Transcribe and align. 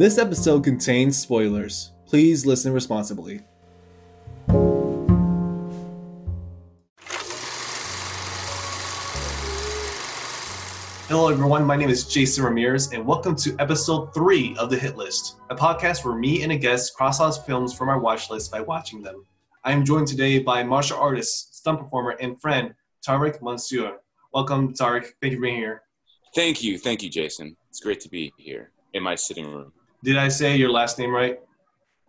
This 0.00 0.16
episode 0.16 0.64
contains 0.64 1.18
spoilers. 1.18 1.92
Please 2.06 2.46
listen 2.46 2.72
responsibly. 2.72 3.42
Hello, 11.06 11.28
everyone. 11.28 11.66
My 11.66 11.76
name 11.76 11.90
is 11.90 12.06
Jason 12.06 12.44
Ramirez, 12.44 12.94
and 12.94 13.04
welcome 13.04 13.36
to 13.36 13.54
episode 13.58 14.14
three 14.14 14.56
of 14.58 14.70
The 14.70 14.78
Hit 14.78 14.96
List, 14.96 15.36
a 15.50 15.54
podcast 15.54 16.02
where 16.02 16.14
me 16.16 16.42
and 16.44 16.52
a 16.52 16.56
guest 16.56 16.94
cross 16.94 17.20
out 17.20 17.44
films 17.44 17.74
from 17.74 17.90
our 17.90 18.00
watch 18.00 18.30
list 18.30 18.50
by 18.50 18.62
watching 18.62 19.02
them. 19.02 19.26
I 19.64 19.72
am 19.72 19.84
joined 19.84 20.08
today 20.08 20.38
by 20.38 20.62
martial 20.62 20.96
artist, 20.96 21.58
stunt 21.58 21.78
performer, 21.78 22.12
and 22.12 22.40
friend 22.40 22.72
Tariq 23.06 23.42
Mansour. 23.42 23.98
Welcome, 24.32 24.72
Tariq. 24.72 25.08
Thank 25.20 25.32
you 25.32 25.36
for 25.36 25.42
being 25.42 25.56
here. 25.56 25.82
Thank 26.34 26.62
you. 26.62 26.78
Thank 26.78 27.02
you, 27.02 27.10
Jason. 27.10 27.54
It's 27.68 27.80
great 27.80 28.00
to 28.00 28.08
be 28.08 28.32
here 28.38 28.70
in 28.94 29.02
my 29.02 29.14
sitting 29.14 29.44
room. 29.52 29.74
Did 30.02 30.16
I 30.16 30.28
say 30.28 30.56
your 30.56 30.70
last 30.70 30.98
name 30.98 31.14
right? 31.14 31.38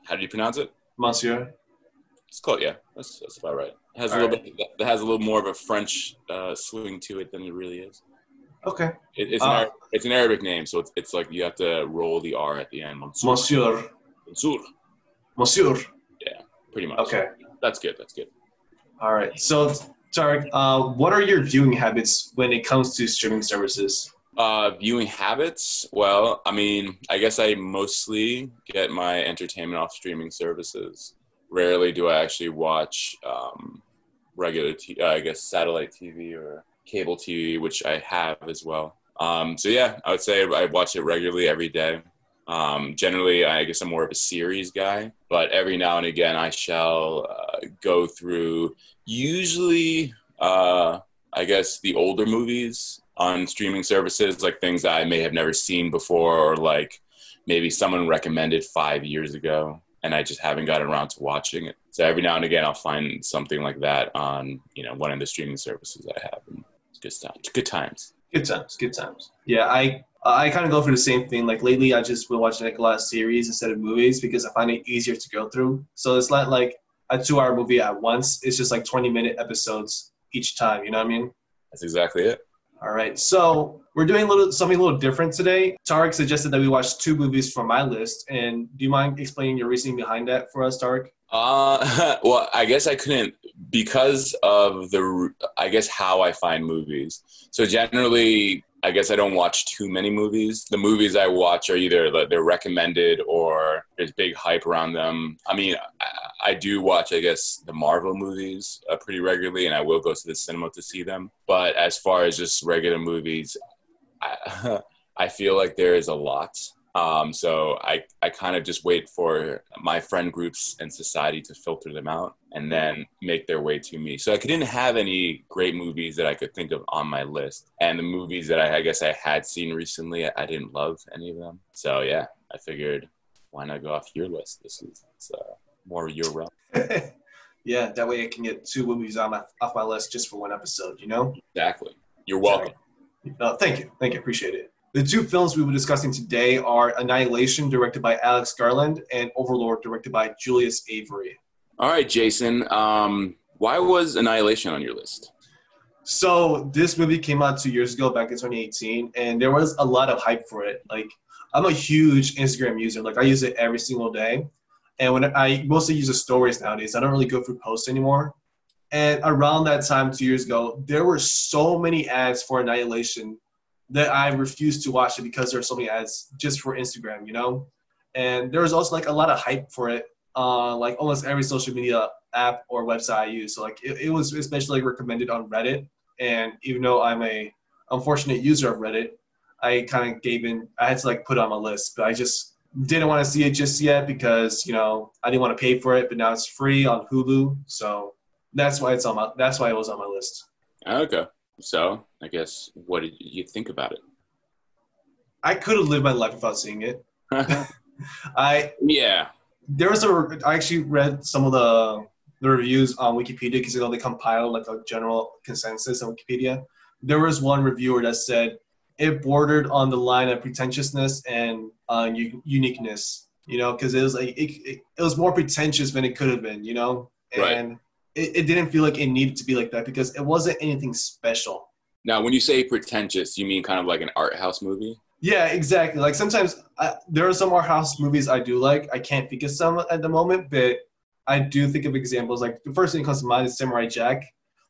How 0.05 0.15
do 0.15 0.21
you 0.21 0.29
pronounce 0.29 0.57
it? 0.57 0.71
Monsieur. 0.97 1.53
It's 2.27 2.39
called, 2.39 2.61
yeah. 2.61 2.75
That's, 2.95 3.19
that's 3.19 3.37
about 3.37 3.55
right. 3.55 3.73
It 3.95 4.01
has 4.01 4.11
All 4.13 4.19
a 4.19 4.21
little 4.21 4.37
right. 4.37 4.57
bit, 4.57 4.67
that 4.79 4.87
has 4.87 5.01
a 5.01 5.03
little 5.03 5.19
more 5.19 5.39
of 5.39 5.47
a 5.47 5.53
French 5.53 6.15
uh, 6.29 6.55
swing 6.55 6.99
to 7.01 7.19
it 7.19 7.31
than 7.31 7.43
it 7.43 7.53
really 7.53 7.79
is. 7.79 8.01
Okay. 8.65 8.91
It, 9.17 9.33
it's, 9.33 9.43
an 9.43 9.49
Uh, 9.49 9.65
it's 9.91 10.05
an 10.05 10.13
Arabic 10.13 10.41
name, 10.41 10.65
so 10.65 10.79
it's, 10.79 10.91
it's 10.95 11.13
like 11.13 11.27
you 11.31 11.43
have 11.43 11.55
to 11.55 11.85
roll 11.87 12.21
the 12.21 12.33
R 12.33 12.57
at 12.57 12.69
the 12.69 12.81
end. 12.81 12.99
Monsieur. 13.23 13.89
Mansour, 14.27 14.59
Monsieur. 15.37 15.75
Yeah, 16.25 16.41
pretty 16.71 16.87
much. 16.87 16.99
Okay. 16.99 17.25
That's 17.61 17.79
good. 17.79 17.95
That's 17.97 18.13
good. 18.13 18.27
All 19.01 19.13
right. 19.13 19.37
So, 19.39 19.73
Tariq, 20.15 20.47
uh, 20.53 20.83
what 20.83 21.11
are 21.11 21.21
your 21.21 21.41
viewing 21.41 21.73
habits 21.73 22.31
when 22.35 22.53
it 22.53 22.65
comes 22.65 22.95
to 22.95 23.07
streaming 23.07 23.41
services? 23.41 24.13
Uh, 24.37 24.71
viewing 24.79 25.07
habits. 25.07 25.85
Well, 25.91 26.41
I 26.45 26.51
mean, 26.51 26.97
I 27.09 27.17
guess 27.17 27.37
I 27.37 27.55
mostly 27.55 28.49
get 28.65 28.89
my 28.89 29.23
entertainment 29.23 29.81
off 29.81 29.91
streaming 29.91 30.31
services. 30.31 31.15
Rarely 31.49 31.91
do 31.91 32.07
I 32.07 32.23
actually 32.23 32.49
watch 32.49 33.15
um, 33.25 33.81
regular, 34.37 34.73
t- 34.73 34.97
uh, 35.01 35.07
I 35.07 35.19
guess, 35.19 35.41
satellite 35.41 35.91
TV 35.91 36.33
or 36.33 36.63
cable 36.85 37.17
TV, 37.17 37.59
which 37.59 37.85
I 37.85 37.97
have 37.99 38.37
as 38.47 38.63
well. 38.63 38.95
Um, 39.19 39.57
so 39.57 39.69
yeah, 39.69 39.99
I 40.05 40.11
would 40.11 40.21
say 40.21 40.43
I 40.43 40.65
watch 40.65 40.95
it 40.95 41.03
regularly 41.03 41.47
every 41.47 41.69
day. 41.69 42.01
Um, 42.47 42.95
generally, 42.95 43.45
I 43.45 43.63
guess 43.63 43.81
I'm 43.81 43.89
more 43.89 44.03
of 44.03 44.11
a 44.11 44.15
series 44.15 44.71
guy, 44.71 45.11
but 45.29 45.51
every 45.51 45.77
now 45.77 45.97
and 45.97 46.05
again, 46.05 46.35
I 46.35 46.49
shall 46.49 47.27
uh, 47.29 47.67
go 47.81 48.07
through. 48.07 48.75
Usually, 49.05 50.13
uh, 50.39 50.99
I 51.33 51.45
guess 51.45 51.79
the 51.79 51.95
older 51.95 52.25
movies 52.25 53.01
on 53.17 53.47
streaming 53.47 53.83
services, 53.83 54.41
like 54.41 54.59
things 54.59 54.81
that 54.81 54.99
I 54.99 55.05
may 55.05 55.19
have 55.19 55.33
never 55.33 55.53
seen 55.53 55.91
before, 55.91 56.37
or 56.37 56.57
like 56.57 57.01
maybe 57.47 57.69
someone 57.69 58.07
recommended 58.07 58.63
five 58.63 59.03
years 59.03 59.33
ago, 59.33 59.81
and 60.03 60.13
I 60.13 60.23
just 60.23 60.41
haven't 60.41 60.65
gotten 60.65 60.87
around 60.87 61.09
to 61.11 61.23
watching 61.23 61.65
it. 61.65 61.75
So 61.91 62.05
every 62.05 62.21
now 62.21 62.35
and 62.35 62.45
again, 62.45 62.65
I'll 62.65 62.73
find 62.73 63.23
something 63.23 63.61
like 63.61 63.79
that 63.81 64.11
on 64.15 64.59
you 64.73 64.83
know 64.83 64.93
one 64.95 65.11
of 65.11 65.19
the 65.19 65.25
streaming 65.25 65.57
services 65.57 66.07
I 66.15 66.19
have. 66.21 66.41
And 66.49 66.63
it's 66.89 66.99
good 66.99 67.13
stuff. 67.13 67.37
Good 67.53 67.65
times. 67.65 68.13
Good 68.33 68.45
times. 68.45 68.77
Good 68.77 68.93
times. 68.93 69.31
Yeah, 69.45 69.67
I 69.67 70.03
I 70.23 70.49
kind 70.49 70.65
of 70.65 70.71
go 70.71 70.81
for 70.81 70.91
the 70.91 70.97
same 70.97 71.27
thing. 71.27 71.45
Like 71.45 71.63
lately, 71.63 71.93
I 71.93 72.01
just 72.01 72.29
been 72.29 72.39
watching 72.39 72.65
like 72.65 72.77
a 72.77 72.81
lot 72.81 72.95
of 72.95 73.01
series 73.01 73.47
instead 73.47 73.71
of 73.71 73.79
movies 73.79 74.21
because 74.21 74.45
I 74.45 74.53
find 74.53 74.71
it 74.71 74.87
easier 74.87 75.15
to 75.15 75.29
go 75.29 75.49
through. 75.49 75.85
So 75.95 76.17
it's 76.17 76.29
not 76.29 76.49
like 76.49 76.77
a 77.09 77.21
two-hour 77.21 77.55
movie 77.55 77.81
at 77.81 77.99
once. 78.01 78.39
It's 78.43 78.57
just 78.57 78.71
like 78.71 78.85
twenty-minute 78.85 79.35
episodes 79.37 80.10
each 80.33 80.57
time. 80.57 80.83
You 80.83 80.91
know 80.91 80.99
what 80.99 81.07
I 81.07 81.09
mean? 81.09 81.31
That's 81.71 81.83
exactly 81.83 82.23
it. 82.23 82.39
All 82.81 82.91
right. 82.91 83.17
So 83.17 83.81
we're 83.95 84.05
doing 84.05 84.23
a 84.23 84.27
little 84.27 84.51
something 84.51 84.77
a 84.77 84.81
little 84.81 84.97
different 84.97 85.33
today. 85.33 85.77
Tariq 85.87 86.13
suggested 86.13 86.49
that 86.49 86.59
we 86.59 86.67
watch 86.67 86.97
two 86.97 87.15
movies 87.15 87.53
from 87.53 87.67
my 87.67 87.83
list, 87.83 88.25
and 88.29 88.67
do 88.77 88.85
you 88.85 88.89
mind 88.89 89.19
explaining 89.19 89.57
your 89.57 89.67
reasoning 89.67 89.95
behind 89.95 90.27
that 90.29 90.51
for 90.51 90.63
us, 90.63 90.81
Tariq? 90.81 91.07
Uh, 91.31 92.17
well, 92.23 92.49
I 92.53 92.65
guess 92.65 92.87
I 92.87 92.95
couldn't 92.95 93.35
because 93.69 94.35
of 94.43 94.89
the, 94.91 95.29
I 95.57 95.69
guess 95.69 95.87
how 95.87 96.21
I 96.21 96.31
find 96.31 96.65
movies. 96.65 97.23
So 97.51 97.65
generally, 97.65 98.63
I 98.83 98.91
guess 98.91 99.11
I 99.11 99.15
don't 99.15 99.35
watch 99.35 99.65
too 99.65 99.87
many 99.87 100.09
movies. 100.09 100.65
The 100.65 100.77
movies 100.77 101.15
I 101.15 101.27
watch 101.27 101.69
are 101.69 101.75
either 101.75 102.09
they're 102.27 102.43
recommended 102.43 103.21
or 103.27 103.85
there's 103.97 104.11
big 104.11 104.35
hype 104.35 104.65
around 104.65 104.93
them. 104.93 105.37
I 105.45 105.55
mean, 105.55 105.75
I, 105.99 106.51
I 106.51 106.53
do 106.55 106.81
watch, 106.81 107.13
I 107.13 107.19
guess, 107.19 107.61
the 107.65 107.73
Marvel 107.73 108.15
movies 108.15 108.81
uh, 108.89 108.97
pretty 108.97 109.19
regularly, 109.19 109.67
and 109.67 109.75
I 109.75 109.81
will 109.81 109.99
go 109.99 110.13
to 110.13 110.27
the 110.27 110.33
cinema 110.33 110.71
to 110.71 110.81
see 110.81 111.03
them. 111.03 111.29
But 111.45 111.75
as 111.75 111.97
far 111.97 112.23
as 112.23 112.37
just 112.37 112.63
regular 112.63 112.97
movies, 112.97 113.55
I, 114.21 114.79
I 115.17 115.27
feel 115.27 115.55
like 115.55 115.75
there 115.75 115.93
is 115.93 116.07
a 116.07 116.15
lot. 116.15 116.57
Um, 116.93 117.31
so 117.31 117.77
I, 117.81 118.03
I 118.21 118.29
kind 118.29 118.55
of 118.55 118.63
just 118.63 118.83
wait 118.83 119.09
for 119.09 119.63
my 119.81 119.99
friend 119.99 120.31
groups 120.31 120.75
and 120.79 120.91
society 120.91 121.41
to 121.41 121.53
filter 121.53 121.93
them 121.93 122.07
out 122.07 122.35
and 122.51 122.71
then 122.71 123.05
make 123.21 123.47
their 123.47 123.61
way 123.61 123.79
to 123.79 123.97
me. 123.97 124.17
So 124.17 124.33
I 124.33 124.37
didn't 124.37 124.67
have 124.67 124.97
any 124.97 125.45
great 125.47 125.73
movies 125.73 126.15
that 126.17 126.25
I 126.25 126.33
could 126.33 126.53
think 126.53 126.71
of 126.71 126.83
on 126.89 127.07
my 127.07 127.23
list. 127.23 127.71
And 127.79 127.97
the 127.97 128.03
movies 128.03 128.47
that 128.49 128.59
I, 128.59 128.77
I 128.77 128.81
guess 128.81 129.01
I 129.01 129.13
had 129.13 129.45
seen 129.45 129.73
recently, 129.73 130.25
I, 130.25 130.31
I 130.35 130.45
didn't 130.45 130.73
love 130.73 130.99
any 131.15 131.29
of 131.29 131.37
them. 131.37 131.59
So 131.71 132.01
yeah, 132.01 132.25
I 132.53 132.57
figured 132.57 133.07
why 133.51 133.65
not 133.65 133.83
go 133.83 133.93
off 133.93 134.09
your 134.13 134.27
list? 134.27 134.61
This 134.63 134.81
is 134.81 135.05
it's, 135.15 135.31
uh, 135.31 135.53
more 135.85 136.09
your 136.09 136.31
realm. 136.31 136.49
yeah, 137.63 137.91
that 137.91 138.07
way 138.07 138.23
I 138.23 138.27
can 138.27 138.43
get 138.43 138.65
two 138.65 138.85
movies 138.85 139.17
on 139.17 139.31
my, 139.31 139.41
off 139.61 139.75
my 139.75 139.83
list 139.83 140.11
just 140.11 140.29
for 140.29 140.39
one 140.39 140.51
episode. 140.51 140.99
You 140.99 141.07
know? 141.07 141.33
Exactly. 141.55 141.95
You're 142.25 142.39
welcome. 142.39 142.73
Uh, 143.39 143.55
thank 143.55 143.79
you. 143.79 143.91
Thank 143.99 144.13
you. 144.13 144.19
Appreciate 144.19 144.55
it. 144.55 144.73
The 144.93 145.03
two 145.03 145.23
films 145.23 145.55
we 145.55 145.63
will 145.63 145.69
be 145.69 145.75
discussing 145.75 146.11
today 146.11 146.57
are 146.57 146.93
Annihilation, 146.99 147.69
directed 147.69 148.01
by 148.01 148.17
Alex 148.17 148.53
Garland, 148.53 149.01
and 149.13 149.31
Overlord, 149.37 149.81
directed 149.81 150.11
by 150.11 150.35
Julius 150.37 150.83
Avery. 150.89 151.39
All 151.79 151.87
right, 151.87 152.07
Jason. 152.07 152.69
Um, 152.69 153.35
why 153.57 153.79
was 153.79 154.17
Annihilation 154.17 154.73
on 154.73 154.81
your 154.81 154.93
list? 154.93 155.31
So 156.03 156.69
this 156.73 156.97
movie 156.97 157.19
came 157.19 157.41
out 157.41 157.57
two 157.57 157.71
years 157.71 157.93
ago, 157.93 158.09
back 158.09 158.31
in 158.31 158.37
2018, 158.37 159.13
and 159.15 159.41
there 159.41 159.51
was 159.51 159.77
a 159.79 159.85
lot 159.85 160.09
of 160.09 160.21
hype 160.21 160.49
for 160.49 160.65
it. 160.65 160.81
Like, 160.89 161.09
I'm 161.53 161.65
a 161.65 161.71
huge 161.71 162.35
Instagram 162.35 162.77
user. 162.77 163.01
Like, 163.01 163.17
I 163.17 163.21
use 163.21 163.43
it 163.43 163.53
every 163.53 163.79
single 163.79 164.11
day, 164.11 164.45
and 164.99 165.13
when 165.13 165.23
I 165.37 165.63
mostly 165.67 165.95
use 165.95 166.07
the 166.07 166.13
stories 166.13 166.59
nowadays, 166.59 166.95
I 166.95 166.99
don't 166.99 167.11
really 167.11 167.27
go 167.27 167.41
through 167.41 167.59
posts 167.59 167.87
anymore. 167.87 168.33
And 168.91 169.21
around 169.23 169.63
that 169.65 169.85
time, 169.85 170.11
two 170.11 170.25
years 170.25 170.43
ago, 170.43 170.83
there 170.85 171.05
were 171.05 171.19
so 171.19 171.79
many 171.79 172.09
ads 172.09 172.43
for 172.43 172.59
Annihilation 172.59 173.37
that 173.91 174.09
I 174.09 174.29
refused 174.29 174.83
to 174.83 174.91
watch 174.91 175.19
it 175.19 175.23
because 175.23 175.51
there 175.51 175.59
are 175.59 175.63
so 175.63 175.75
many 175.75 175.89
ads 175.89 176.29
just 176.37 176.61
for 176.61 176.75
Instagram, 176.75 177.27
you 177.27 177.33
know. 177.33 177.67
And 178.15 178.51
there 178.51 178.61
was 178.61 178.73
also 178.73 178.95
like 178.95 179.07
a 179.07 179.11
lot 179.11 179.29
of 179.29 179.39
hype 179.39 179.71
for 179.71 179.89
it, 179.89 180.05
uh, 180.35 180.75
like 180.75 180.95
almost 180.99 181.25
every 181.25 181.43
social 181.43 181.73
media 181.73 182.09
app 182.33 182.63
or 182.69 182.85
website 182.85 183.17
I 183.17 183.25
use. 183.25 183.55
So 183.55 183.61
like 183.61 183.79
it, 183.83 183.99
it 183.99 184.09
was 184.09 184.33
especially 184.33 184.81
recommended 184.81 185.29
on 185.29 185.49
Reddit. 185.49 185.87
And 186.19 186.53
even 186.63 186.81
though 186.81 187.01
I'm 187.01 187.21
a 187.21 187.53
unfortunate 187.89 188.41
user 188.41 188.73
of 188.73 188.79
Reddit, 188.79 189.11
I 189.61 189.85
kind 189.89 190.15
of 190.15 190.21
gave 190.21 190.45
in. 190.45 190.67
I 190.79 190.87
had 190.89 190.97
to 190.99 191.07
like 191.07 191.25
put 191.25 191.37
on 191.37 191.49
my 191.49 191.55
list, 191.55 191.93
but 191.95 192.05
I 192.05 192.13
just 192.13 192.55
didn't 192.83 193.07
want 193.07 193.23
to 193.23 193.29
see 193.29 193.43
it 193.43 193.51
just 193.51 193.81
yet 193.81 194.07
because 194.07 194.65
you 194.65 194.73
know 194.73 195.11
I 195.23 195.29
didn't 195.29 195.41
want 195.41 195.57
to 195.57 195.61
pay 195.61 195.79
for 195.79 195.95
it. 195.95 196.09
But 196.09 196.17
now 196.17 196.31
it's 196.33 196.47
free 196.47 196.85
on 196.85 197.05
Hulu, 197.11 197.57
so 197.67 198.13
that's 198.53 198.81
why 198.81 198.93
it's 198.93 199.05
on 199.05 199.15
my. 199.15 199.29
That's 199.37 199.59
why 199.59 199.69
it 199.69 199.75
was 199.75 199.89
on 199.89 199.99
my 199.99 200.05
list. 200.05 200.45
Okay. 200.87 201.25
So 201.59 202.05
I 202.23 202.27
guess 202.27 202.69
what 202.73 203.01
did 203.01 203.13
you 203.19 203.43
think 203.43 203.69
about 203.69 203.91
it? 203.93 203.99
I 205.43 205.55
could 205.55 205.77
have 205.77 205.87
lived 205.87 206.03
my 206.03 206.11
life 206.11 206.33
without 206.35 206.57
seeing 206.57 206.83
it. 206.83 207.03
I 208.35 208.73
yeah. 208.81 209.27
there 209.67 209.89
was 209.89 210.03
a. 210.03 210.39
I 210.45 210.55
actually 210.55 210.83
read 210.83 211.25
some 211.25 211.45
of 211.45 211.51
the 211.51 212.05
the 212.41 212.49
reviews 212.49 212.95
on 212.97 213.15
Wikipedia 213.15 213.53
because 213.53 213.73
you 213.73 213.79
know 213.81 213.89
they 213.91 213.97
compile 213.97 214.51
like 214.51 214.67
a 214.67 214.81
general 214.87 215.33
consensus 215.45 216.01
on 216.01 216.15
Wikipedia. 216.15 216.63
There 217.01 217.19
was 217.19 217.41
one 217.41 217.63
reviewer 217.63 218.01
that 218.03 218.15
said 218.15 218.57
it 218.99 219.21
bordered 219.23 219.67
on 219.67 219.89
the 219.89 219.97
line 219.97 220.29
of 220.29 220.41
pretentiousness 220.41 221.23
and 221.27 221.71
uh, 221.89 222.11
u- 222.13 222.41
uniqueness. 222.45 223.27
You 223.47 223.57
know, 223.57 223.71
because 223.73 223.93
it 223.95 224.03
was 224.03 224.13
like 224.13 224.29
it, 224.37 224.51
it, 224.69 224.79
it 224.97 225.01
was 225.01 225.17
more 225.17 225.31
pretentious 225.31 225.91
than 225.91 226.05
it 226.05 226.15
could 226.15 226.29
have 226.29 226.43
been. 226.43 226.63
You 226.63 226.75
know, 226.75 227.09
Right. 227.35 227.53
and 227.53 227.79
it, 228.13 228.35
it 228.35 228.43
didn't 228.47 228.69
feel 228.69 228.83
like 228.83 228.99
it 228.99 229.07
needed 229.07 229.35
to 229.37 229.43
be 229.45 229.55
like 229.55 229.71
that 229.71 229.85
because 229.85 230.13
it 230.15 230.21
wasn't 230.21 230.57
anything 230.61 230.93
special. 230.93 231.69
Now, 232.03 232.21
when 232.21 232.33
you 232.33 232.39
say 232.39 232.63
pretentious, 232.63 233.37
you 233.37 233.45
mean 233.45 233.63
kind 233.63 233.79
of 233.79 233.85
like 233.85 234.01
an 234.01 234.09
art 234.15 234.35
house 234.35 234.61
movie? 234.61 234.99
Yeah, 235.19 235.47
exactly. 235.47 236.01
Like 236.01 236.15
sometimes 236.15 236.63
I, 236.79 236.95
there 237.07 237.27
are 237.27 237.33
some 237.33 237.53
art 237.53 237.65
house 237.65 237.99
movies 237.99 238.27
I 238.27 238.39
do 238.39 238.57
like. 238.57 238.89
I 238.91 238.99
can't 238.99 239.29
think 239.29 239.43
of 239.43 239.51
some 239.51 239.83
at 239.91 240.01
the 240.01 240.09
moment, 240.09 240.49
but 240.49 240.77
I 241.27 241.39
do 241.39 241.67
think 241.67 241.85
of 241.85 241.95
examples. 241.95 242.41
Like 242.41 242.63
the 242.63 242.73
first 242.73 242.93
thing 242.93 243.03
that 243.03 243.05
comes 243.05 243.21
to 243.21 243.27
mind 243.27 243.47
is 243.47 243.57
Samurai 243.57 243.85
Jack. 243.85 244.23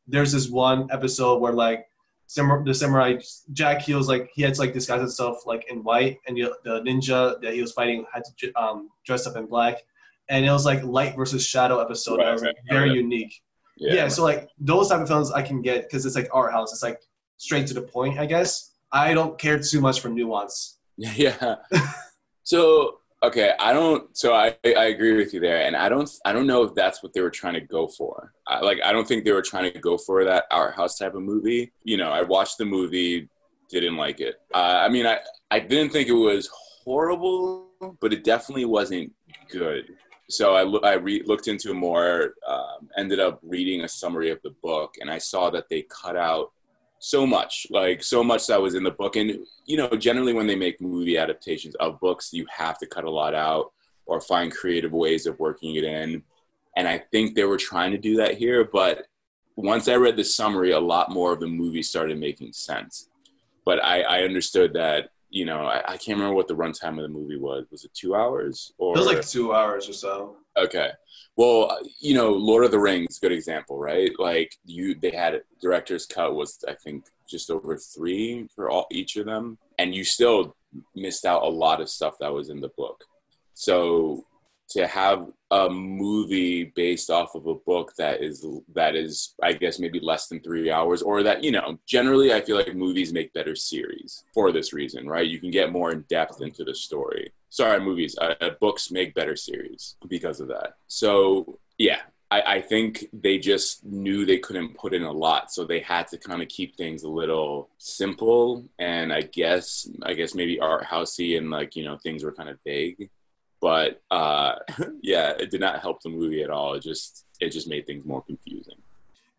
There's 0.08 0.34
this 0.34 0.50
one 0.50 0.90
episode 0.92 1.42
where 1.42 1.54
like 1.54 1.86
Samur- 2.28 2.66
the 2.66 2.74
Samurai 2.74 3.18
Jack, 3.54 3.82
he 3.82 3.94
was 3.94 4.10
like 4.10 4.30
he 4.34 4.42
had 4.42 4.54
to 4.56 4.60
like 4.60 4.74
disguise 4.74 5.00
himself 5.00 5.46
like 5.46 5.66
in 5.70 5.84
white, 5.84 6.18
and 6.28 6.36
the, 6.36 6.54
the 6.66 6.82
ninja 6.82 7.42
that 7.42 7.54
he 7.54 7.62
was 7.62 7.72
fighting 7.72 8.06
had 8.14 8.24
to 8.40 8.54
um, 8.62 8.90
dress 9.06 9.26
up 9.28 9.38
in 9.38 9.46
black, 9.46 9.78
and 10.28 10.46
it 10.46 10.52
was 10.52 10.66
like 10.66 10.84
light 10.84 11.16
versus 11.16 11.46
shadow 11.46 11.80
episode. 11.80 12.18
Right, 12.18 12.26
that 12.26 12.34
was 12.34 12.42
like, 12.42 12.56
right, 12.56 12.74
very 12.74 12.90
right. 12.90 12.98
unique. 12.98 13.42
Yeah. 13.78 14.10
so 14.10 14.24
like 14.24 14.48
those 14.60 14.90
type 14.90 15.02
of 15.02 15.08
films 15.08 15.32
I 15.32 15.42
can 15.42 15.62
get 15.62 15.84
because 15.84 16.06
it's 16.06 16.16
like 16.16 16.30
art 16.32 16.52
house. 16.52 16.72
It's 16.72 16.84
like 16.84 17.00
straight 17.42 17.66
to 17.68 17.74
the 17.74 17.82
point, 17.82 18.20
I 18.20 18.26
guess. 18.28 18.72
I 18.92 19.14
don't 19.14 19.38
care 19.40 19.58
too 19.60 19.82
much 19.82 20.00
for 20.00 20.10
nuance. 20.10 20.78
Yeah. 20.98 21.56
so 22.44 22.98
Okay, 23.24 23.54
I 23.60 23.72
don't. 23.72 24.16
So 24.18 24.34
I 24.34 24.58
I 24.66 24.86
agree 24.86 25.16
with 25.16 25.32
you 25.32 25.40
there, 25.40 25.62
and 25.62 25.76
I 25.76 25.90
don't 25.90 26.10
I 26.26 26.34
don't 26.34 26.48
know 26.48 26.64
if 26.64 26.74
that's 26.74 27.04
what 27.04 27.14
they 27.14 27.22
were 27.22 27.30
trying 27.30 27.54
to 27.54 27.62
go 27.62 27.88
for. 27.88 28.34
I, 28.48 28.62
like 28.62 28.80
I 28.84 28.92
don't 28.92 29.08
think 29.08 29.26
they 29.26 29.32
were 29.32 29.44
trying 29.44 29.72
to 29.72 29.80
go 29.80 29.96
for 29.96 30.26
that 30.26 30.46
art 30.50 30.74
house 30.74 30.98
type 30.98 31.14
of 31.14 31.22
movie. 31.22 31.72
You 31.84 31.98
know, 31.98 32.10
I 32.10 32.24
watched 32.24 32.58
the 32.58 32.66
movie, 32.66 33.30
didn't 33.70 33.96
like 33.96 34.22
it. 34.22 34.36
Uh, 34.56 34.80
I 34.86 34.90
mean, 34.90 35.06
I 35.06 35.20
I 35.52 35.60
didn't 35.60 35.92
think 35.92 36.08
it 36.10 36.14
was 36.14 36.50
horrible, 36.84 37.68
but 38.00 38.12
it 38.12 38.24
definitely 38.24 38.66
wasn't 38.66 39.14
good. 39.50 39.86
So 40.28 40.56
I, 40.56 40.64
I 40.90 40.94
re- 40.94 41.24
looked 41.26 41.48
into 41.48 41.74
more, 41.74 42.34
um, 42.48 42.90
ended 42.98 43.20
up 43.20 43.40
reading 43.44 43.82
a 43.82 43.88
summary 43.88 44.32
of 44.32 44.42
the 44.44 44.56
book, 44.64 44.96
and 45.00 45.12
I 45.12 45.20
saw 45.20 45.52
that 45.52 45.70
they 45.70 45.84
cut 45.84 46.16
out 46.16 46.54
so 47.04 47.26
much, 47.26 47.66
like 47.72 48.04
so 48.04 48.24
much 48.24 48.46
that 48.46 48.62
was 48.62 48.76
in 48.76 48.84
the 48.84 48.92
book. 48.92 49.16
And, 49.16 49.40
you 49.66 49.76
know, 49.76 49.90
generally 49.90 50.34
when 50.34 50.46
they 50.46 50.56
make 50.56 50.80
movie 50.80 51.18
adaptations 51.18 51.74
of 51.76 52.00
books, 52.00 52.32
you 52.32 52.46
have 52.56 52.78
to 52.78 52.86
cut 52.86 53.06
a 53.06 53.10
lot 53.10 53.34
out 53.34 53.72
or 54.06 54.22
find 54.22 54.52
creative 54.52 54.92
ways 54.92 55.26
of 55.26 55.40
working 55.40 55.76
it 55.76 55.84
in. 55.84 56.22
And 56.78 56.88
I 56.88 57.00
think 57.12 57.34
they 57.34 57.44
were 57.44 57.58
trying 57.58 57.92
to 57.92 57.98
do 57.98 58.18
that 58.18 58.38
here, 58.38 58.64
but 58.64 59.08
once 59.56 59.88
I 59.88 59.96
read 59.96 60.16
the 60.16 60.24
summary, 60.24 60.72
a 60.72 60.80
lot 60.80 61.12
more 61.12 61.34
of 61.34 61.40
the 61.40 61.48
movie 61.48 61.84
started 61.84 62.20
making 62.20 62.54
sense. 62.54 63.10
But 63.66 63.84
I, 63.84 64.02
I 64.02 64.22
understood 64.22 64.74
that 64.74 65.10
you 65.32 65.46
know, 65.46 65.62
I, 65.62 65.94
I, 65.94 65.98
can't 65.98 66.18
remember 66.18 66.36
what 66.36 66.50
the 66.50 66.56
runtime 66.56 66.98
of 66.98 67.04
the 67.04 67.08
movie 67.08 67.38
was. 67.38 67.66
Was 67.72 67.86
it 67.86 67.94
two 67.94 68.16
hours? 68.16 68.74
Or 68.78 68.94
it 68.94 69.00
was 69.00 69.08
like 69.08 69.26
two 69.26 69.54
hours 69.54 69.88
or 69.88 69.94
so. 69.94 70.36
Okay. 70.58 70.90
Well, 71.42 71.80
you 72.00 72.14
know, 72.14 72.30
Lord 72.30 72.66
of 72.66 72.70
the 72.70 72.78
Rings, 72.78 73.18
good 73.18 73.32
example, 73.32 73.80
right? 73.80 74.12
Like 74.20 74.56
you, 74.64 74.94
they 74.94 75.10
had 75.10 75.42
director's 75.60 76.06
cut 76.06 76.36
was 76.36 76.64
I 76.68 76.76
think 76.76 77.06
just 77.28 77.50
over 77.50 77.78
three 77.78 78.48
for 78.54 78.70
all 78.70 78.86
each 78.92 79.16
of 79.16 79.26
them, 79.26 79.58
and 79.80 79.96
you 79.96 80.04
still 80.04 80.56
missed 80.96 81.26
out 81.26 81.42
a 81.42 81.50
lot 81.50 81.82
of 81.82 81.90
stuff 81.90 82.14
that 82.20 82.32
was 82.32 82.50
in 82.52 82.62
the 82.62 82.70
book. 82.78 83.04
So 83.56 84.24
to 84.70 84.86
have 84.86 85.32
a 85.50 85.68
movie 85.68 86.66
based 86.76 87.10
off 87.10 87.34
of 87.34 87.48
a 87.48 87.56
book 87.56 87.92
that 87.98 88.22
is 88.22 88.46
that 88.74 88.96
is 88.96 89.34
i 89.44 89.52
guess 89.52 89.80
maybe 89.80 90.00
less 90.00 90.28
than 90.28 90.40
three 90.40 90.72
hours 90.72 91.02
or 91.02 91.24
that 91.24 91.44
you 91.44 91.52
know 91.52 91.78
generally 91.86 92.32
i 92.32 92.40
feel 92.40 92.56
like 92.56 92.74
movies 92.74 93.12
make 93.12 93.34
better 93.34 93.54
series 93.54 94.24
for 94.34 94.54
this 94.54 94.72
reason 94.72 95.10
right 95.10 95.28
you 95.28 95.42
can 95.42 95.52
get 95.52 95.74
more 95.74 95.92
in 95.92 96.06
depth 96.08 96.42
into 96.42 96.64
the 96.64 96.74
story 96.74 97.34
sorry 97.52 97.80
movies 97.80 98.18
uh, 98.20 98.34
uh 98.42 98.50
books 98.60 98.90
make 98.90 99.14
better 99.14 99.36
series 99.36 99.96
because 100.08 100.40
of 100.40 100.48
that 100.48 100.74
so 100.88 101.60
yeah 101.78 102.00
I, 102.32 102.42
I 102.42 102.62
think 102.62 103.06
they 103.12 103.38
just 103.38 103.86
knew 103.86 104.26
they 104.26 104.40
couldn't 104.40 104.76
put 104.76 104.94
in 104.96 105.04
a 105.04 105.12
lot 105.12 105.52
so 105.52 105.64
they 105.64 105.82
had 105.82 106.08
to 106.08 106.18
kind 106.18 106.42
of 106.42 106.48
keep 106.48 106.76
things 106.76 107.04
a 107.04 107.10
little 107.10 107.70
simple 107.78 108.66
and 108.80 109.14
i 109.14 109.22
guess 109.22 109.88
i 110.02 110.14
guess 110.14 110.34
maybe 110.34 110.60
art 110.60 110.86
housey 110.86 111.38
and 111.38 111.52
like 111.52 111.76
you 111.76 111.84
know 111.86 111.98
things 111.98 112.24
were 112.24 112.34
kind 112.34 112.50
of 112.50 112.58
vague 112.66 113.12
but 113.62 114.02
uh, 114.10 114.56
yeah, 115.02 115.34
it 115.40 115.52
did 115.52 115.62
not 115.62 115.80
help 115.80 116.02
the 116.02 116.10
movie 116.10 116.44
at 116.44 116.50
all. 116.50 116.74
It 116.74 116.84
just 116.84 117.26
it 117.40 117.52
just 117.52 117.70
made 117.70 117.86
things 117.86 118.04
more 118.04 118.22
confusing. 118.24 118.76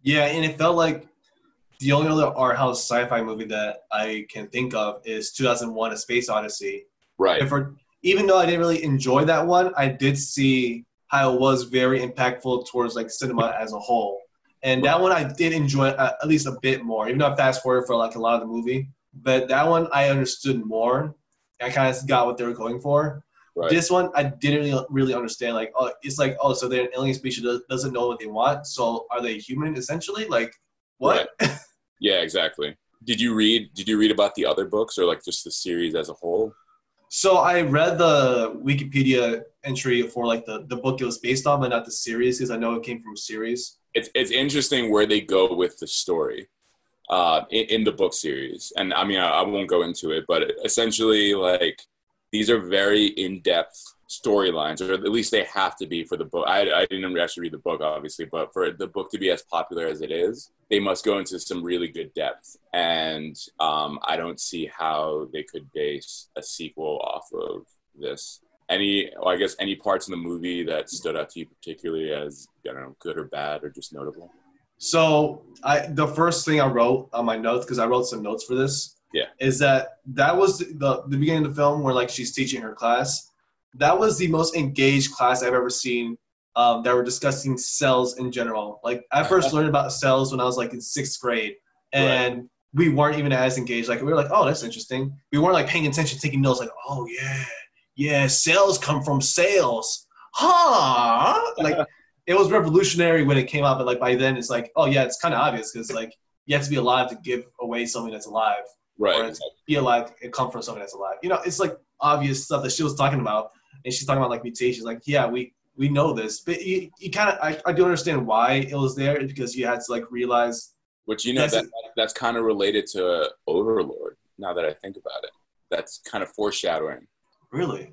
Yeah, 0.02 0.26
and 0.26 0.44
it 0.44 0.56
felt 0.56 0.76
like 0.76 1.06
the 1.80 1.92
only 1.92 2.08
other 2.08 2.26
art 2.26 2.56
house 2.56 2.88
sci-fi 2.88 3.22
movie 3.22 3.46
that 3.46 3.84
I 3.90 4.26
can 4.30 4.46
think 4.46 4.74
of 4.74 5.02
is 5.04 5.32
2001: 5.32 5.92
A 5.92 5.96
Space 5.96 6.28
Odyssey. 6.28 6.86
Right. 7.18 7.40
And 7.40 7.48
For, 7.48 7.74
even 8.02 8.26
though 8.26 8.38
I 8.38 8.46
didn't 8.46 8.60
really 8.60 8.82
enjoy 8.82 9.24
that 9.26 9.46
one, 9.46 9.72
I 9.76 9.88
did 9.88 10.18
see 10.18 10.84
how 11.08 11.34
it 11.34 11.40
was 11.40 11.64
very 11.64 12.00
impactful 12.00 12.66
towards 12.68 12.94
like 12.94 13.10
cinema 13.10 13.54
as 13.58 13.72
a 13.72 13.78
whole. 13.78 14.20
And 14.62 14.84
that 14.84 15.00
one 15.00 15.12
I 15.12 15.24
did 15.24 15.52
enjoy 15.52 15.88
uh, 15.88 16.12
at 16.22 16.28
least 16.28 16.46
a 16.46 16.56
bit 16.62 16.84
more, 16.84 17.08
even 17.08 17.18
though 17.18 17.32
I 17.32 17.36
fast 17.36 17.62
forward 17.62 17.86
for 17.86 17.96
like 17.96 18.14
a 18.14 18.18
lot 18.18 18.34
of 18.34 18.40
the 18.40 18.46
movie. 18.46 18.88
But 19.12 19.48
that 19.48 19.68
one 19.68 19.88
I 19.92 20.08
understood 20.08 20.64
more. 20.64 21.14
I 21.60 21.70
kind 21.70 21.94
of 21.94 22.06
got 22.06 22.26
what 22.26 22.38
they 22.38 22.44
were 22.44 22.54
going 22.54 22.80
for. 22.80 23.24
Right. 23.54 23.70
This 23.70 23.90
one, 23.90 24.10
I 24.14 24.24
didn't 24.24 24.86
really 24.88 25.14
understand. 25.14 25.54
Like, 25.54 25.72
oh, 25.76 25.92
it's 26.02 26.18
like, 26.18 26.36
oh, 26.40 26.54
so 26.54 26.68
they're 26.68 26.84
an 26.84 26.88
alien 26.96 27.14
species 27.14 27.44
that 27.44 27.68
doesn't 27.68 27.92
know 27.92 28.08
what 28.08 28.18
they 28.18 28.26
want. 28.26 28.66
So 28.66 29.06
are 29.10 29.20
they 29.20 29.36
human 29.36 29.76
essentially? 29.76 30.26
Like, 30.26 30.54
what? 30.98 31.28
Right. 31.40 31.50
yeah, 32.00 32.20
exactly. 32.22 32.76
Did 33.04 33.20
you 33.20 33.34
read? 33.34 33.74
Did 33.74 33.88
you 33.88 33.98
read 33.98 34.10
about 34.10 34.34
the 34.34 34.46
other 34.46 34.64
books 34.64 34.96
or 34.96 35.04
like 35.04 35.22
just 35.24 35.44
the 35.44 35.50
series 35.50 35.94
as 35.94 36.08
a 36.08 36.14
whole? 36.14 36.54
So 37.14 37.36
I 37.36 37.60
read 37.60 37.98
the 37.98 38.58
Wikipedia 38.64 39.42
entry 39.64 40.00
for 40.00 40.26
like 40.26 40.46
the, 40.46 40.64
the 40.68 40.76
book 40.76 40.98
it 41.02 41.04
was 41.04 41.18
based 41.18 41.46
on, 41.46 41.60
but 41.60 41.68
not 41.68 41.84
the 41.84 41.92
series, 41.92 42.38
because 42.38 42.50
I 42.50 42.56
know 42.56 42.72
it 42.72 42.84
came 42.84 43.02
from 43.02 43.12
a 43.12 43.18
series. 43.18 43.76
It's 43.92 44.08
it's 44.14 44.30
interesting 44.30 44.90
where 44.90 45.04
they 45.04 45.20
go 45.20 45.54
with 45.54 45.76
the 45.78 45.86
story 45.86 46.48
uh, 47.10 47.42
in, 47.50 47.64
in 47.66 47.84
the 47.84 47.92
book 47.92 48.14
series, 48.14 48.72
and 48.78 48.94
I 48.94 49.04
mean 49.04 49.18
I, 49.18 49.28
I 49.28 49.42
won't 49.42 49.68
go 49.68 49.82
into 49.82 50.10
it, 50.10 50.24
but 50.26 50.52
essentially 50.64 51.34
like 51.34 51.82
these 52.30 52.48
are 52.48 52.58
very 52.58 53.08
in-depth 53.08 53.78
storylines, 54.12 54.86
or 54.86 54.92
at 54.92 55.02
least 55.04 55.30
they 55.30 55.44
have 55.44 55.74
to 55.76 55.86
be 55.86 56.04
for 56.04 56.18
the 56.18 56.24
book. 56.24 56.44
I, 56.46 56.70
I 56.70 56.86
didn't 56.86 57.18
actually 57.18 57.42
read 57.42 57.52
the 57.52 57.58
book, 57.58 57.80
obviously, 57.80 58.26
but 58.26 58.52
for 58.52 58.70
the 58.70 58.86
book 58.86 59.10
to 59.12 59.18
be 59.18 59.30
as 59.30 59.42
popular 59.42 59.86
as 59.86 60.02
it 60.02 60.12
is, 60.12 60.50
they 60.70 60.78
must 60.78 61.04
go 61.04 61.18
into 61.18 61.38
some 61.40 61.62
really 61.62 61.88
good 61.88 62.12
depth. 62.14 62.56
And 62.74 63.34
um, 63.58 63.98
I 64.04 64.16
don't 64.16 64.38
see 64.38 64.70
how 64.78 65.28
they 65.32 65.42
could 65.42 65.66
base 65.72 66.28
a 66.36 66.42
sequel 66.42 67.00
off 67.00 67.28
of 67.32 67.66
this. 67.98 68.40
Any, 68.68 69.10
I 69.24 69.36
guess, 69.36 69.56
any 69.58 69.76
parts 69.76 70.08
in 70.08 70.12
the 70.12 70.28
movie 70.30 70.62
that 70.64 70.90
stood 70.90 71.16
out 71.16 71.30
to 71.30 71.40
you 71.40 71.46
particularly 71.46 72.12
as, 72.12 72.46
I 72.68 72.72
don't 72.72 72.82
know, 72.82 72.96
good 73.00 73.18
or 73.18 73.24
bad 73.24 73.64
or 73.64 73.70
just 73.70 73.94
notable? 73.94 74.30
So 74.78 75.42
I, 75.62 75.86
the 75.86 76.08
first 76.08 76.44
thing 76.44 76.60
I 76.60 76.66
wrote 76.66 77.08
on 77.12 77.24
my 77.24 77.36
notes, 77.36 77.64
because 77.64 77.78
I 77.78 77.86
wrote 77.86 78.06
some 78.06 78.22
notes 78.22 78.44
for 78.44 78.54
this, 78.54 78.96
yeah. 79.12 79.26
Is 79.40 79.58
that 79.58 79.98
that 80.06 80.34
was 80.34 80.58
the 80.58 81.02
the 81.06 81.18
beginning 81.18 81.44
of 81.44 81.54
the 81.54 81.62
film 81.62 81.82
where 81.82 81.92
like 81.92 82.08
she's 82.08 82.32
teaching 82.32 82.62
her 82.62 82.72
class. 82.72 83.31
That 83.74 83.98
was 83.98 84.18
the 84.18 84.28
most 84.28 84.56
engaged 84.56 85.12
class 85.12 85.42
I've 85.42 85.54
ever 85.54 85.70
seen. 85.70 86.16
Um, 86.54 86.82
that 86.82 86.94
were 86.94 87.02
discussing 87.02 87.56
cells 87.56 88.18
in 88.18 88.30
general. 88.30 88.78
Like 88.84 89.06
I 89.10 89.22
first 89.22 89.52
learned 89.54 89.70
about 89.70 89.90
cells 89.90 90.32
when 90.32 90.40
I 90.40 90.44
was 90.44 90.58
like 90.58 90.74
in 90.74 90.82
sixth 90.82 91.18
grade, 91.18 91.54
and 91.94 92.36
right. 92.36 92.44
we 92.74 92.90
weren't 92.90 93.18
even 93.18 93.32
as 93.32 93.56
engaged. 93.56 93.88
Like 93.88 94.00
we 94.00 94.08
were 94.08 94.16
like, 94.16 94.30
oh, 94.30 94.44
that's 94.44 94.62
interesting. 94.62 95.18
We 95.32 95.38
weren't 95.38 95.54
like 95.54 95.66
paying 95.66 95.86
attention, 95.86 96.18
taking 96.18 96.42
notes. 96.42 96.60
Like, 96.60 96.68
oh 96.86 97.06
yeah, 97.06 97.44
yeah, 97.96 98.26
cells 98.26 98.76
come 98.76 99.02
from 99.02 99.22
sales, 99.22 100.06
huh? 100.34 101.40
Like 101.56 101.86
it 102.26 102.34
was 102.34 102.50
revolutionary 102.50 103.24
when 103.24 103.38
it 103.38 103.44
came 103.44 103.64
out, 103.64 103.78
but 103.78 103.86
like 103.86 103.98
by 103.98 104.14
then 104.14 104.36
it's 104.36 104.50
like, 104.50 104.70
oh 104.76 104.84
yeah, 104.84 105.04
it's 105.04 105.18
kind 105.18 105.32
of 105.32 105.40
obvious 105.40 105.72
because 105.72 105.90
like 105.90 106.14
you 106.44 106.54
have 106.54 106.64
to 106.64 106.70
be 106.70 106.76
alive 106.76 107.08
to 107.08 107.16
give 107.22 107.46
away 107.62 107.86
something 107.86 108.12
that's 108.12 108.26
alive 108.26 108.64
right? 108.98 109.30
Or 109.30 109.34
be 109.66 109.74
alive 109.76 110.12
and 110.22 110.32
come 110.32 110.50
from 110.50 110.62
someone 110.62 110.80
that's 110.80 110.94
alive. 110.94 111.16
You 111.22 111.28
know, 111.28 111.40
it's 111.44 111.58
like 111.58 111.76
obvious 112.00 112.44
stuff 112.44 112.62
that 112.62 112.72
she 112.72 112.82
was 112.82 112.94
talking 112.94 113.20
about, 113.20 113.50
and 113.84 113.92
she's 113.92 114.06
talking 114.06 114.18
about 114.18 114.30
like 114.30 114.42
mutations. 114.42 114.84
Like, 114.84 115.02
yeah, 115.06 115.26
we 115.26 115.54
we 115.76 115.88
know 115.88 116.12
this, 116.12 116.40
but 116.40 116.62
you, 116.62 116.90
you 116.98 117.10
kind 117.10 117.30
of 117.30 117.38
I, 117.42 117.60
I 117.66 117.72
do 117.72 117.84
understand 117.84 118.26
why 118.26 118.66
it 118.70 118.74
was 118.74 118.94
there 118.94 119.18
because 119.26 119.56
you 119.56 119.66
had 119.66 119.80
to 119.80 119.92
like 119.92 120.10
realize. 120.10 120.74
Which 121.06 121.24
you 121.24 121.34
know 121.34 121.46
that 121.48 121.64
that's 121.96 122.12
kind 122.12 122.36
of 122.36 122.44
related 122.44 122.86
to 122.88 123.30
Overlord. 123.46 124.16
Now 124.38 124.52
that 124.54 124.64
I 124.64 124.72
think 124.72 124.96
about 124.96 125.24
it, 125.24 125.30
that's 125.70 125.98
kind 125.98 126.22
of 126.22 126.30
foreshadowing. 126.30 127.06
Really? 127.50 127.92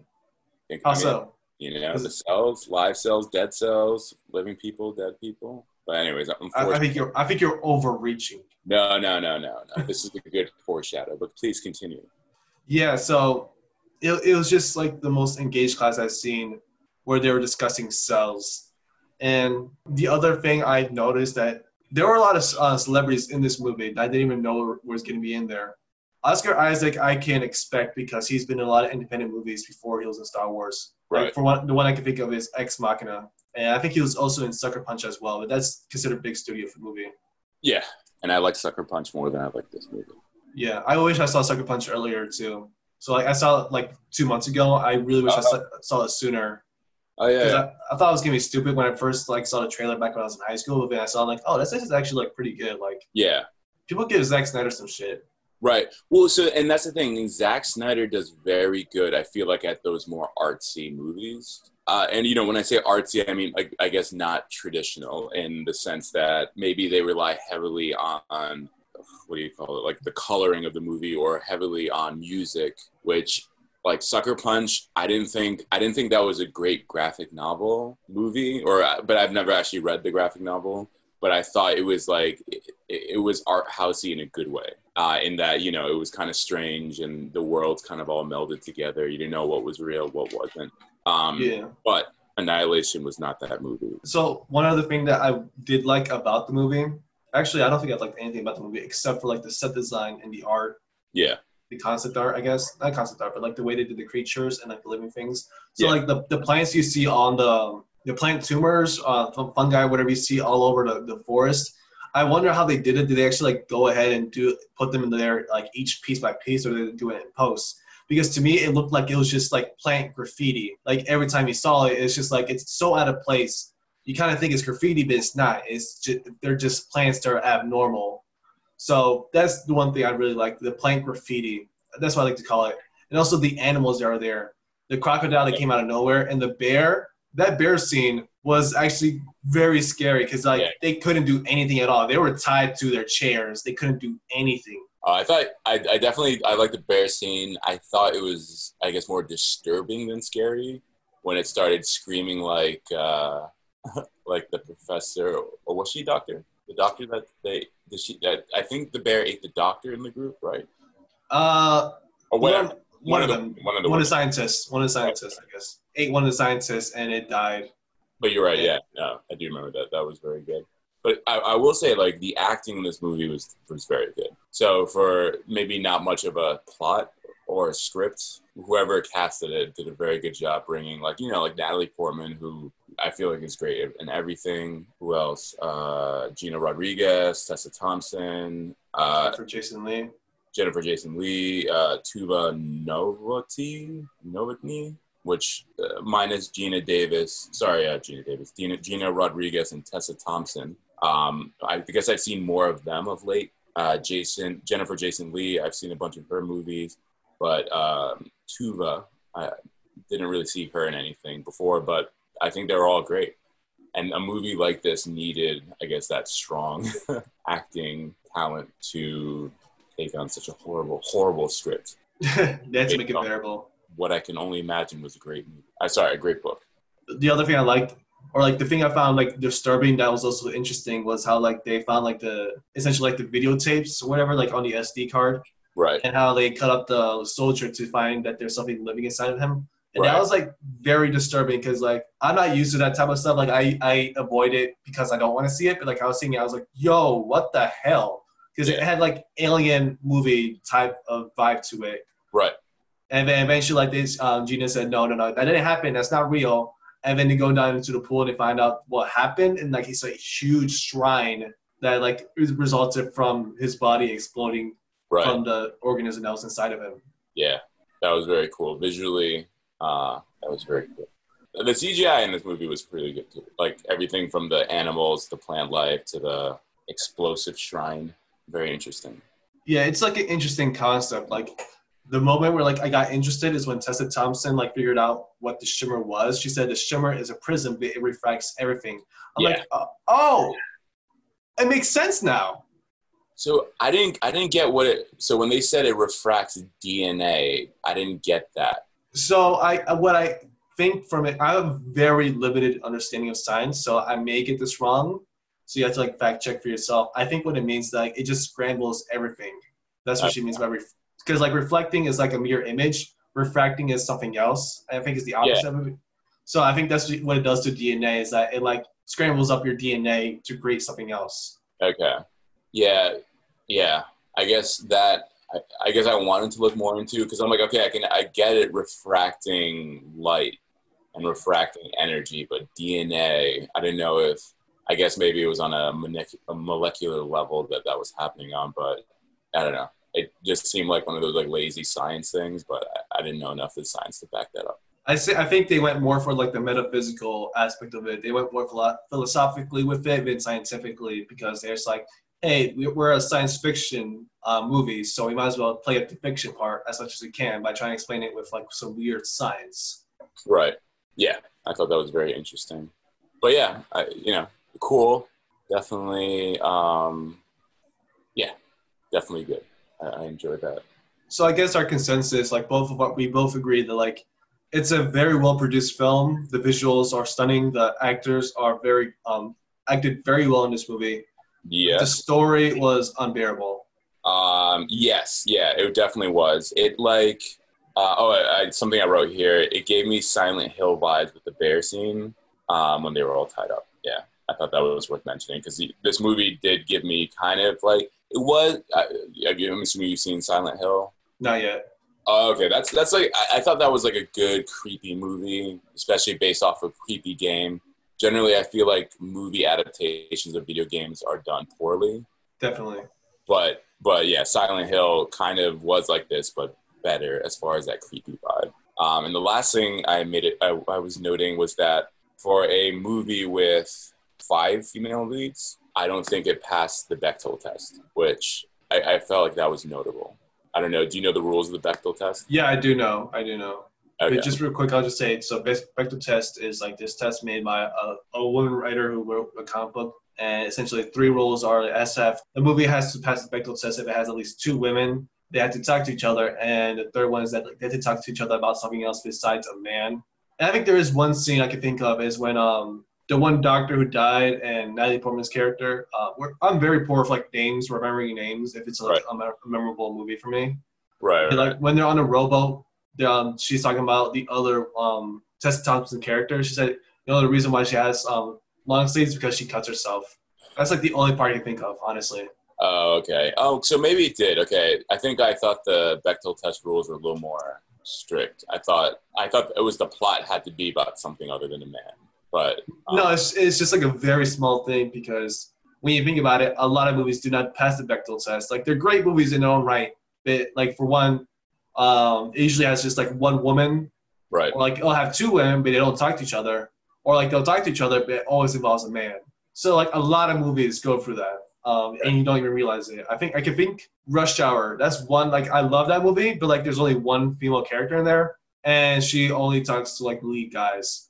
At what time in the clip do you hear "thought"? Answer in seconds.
47.97-48.09, 81.43-81.77, 145.23-145.45, 147.91-148.15, 361.73-361.89, 394.53-394.71, 403.61-403.79, 475.53-475.83, 478.77-479.19, 479.47-479.71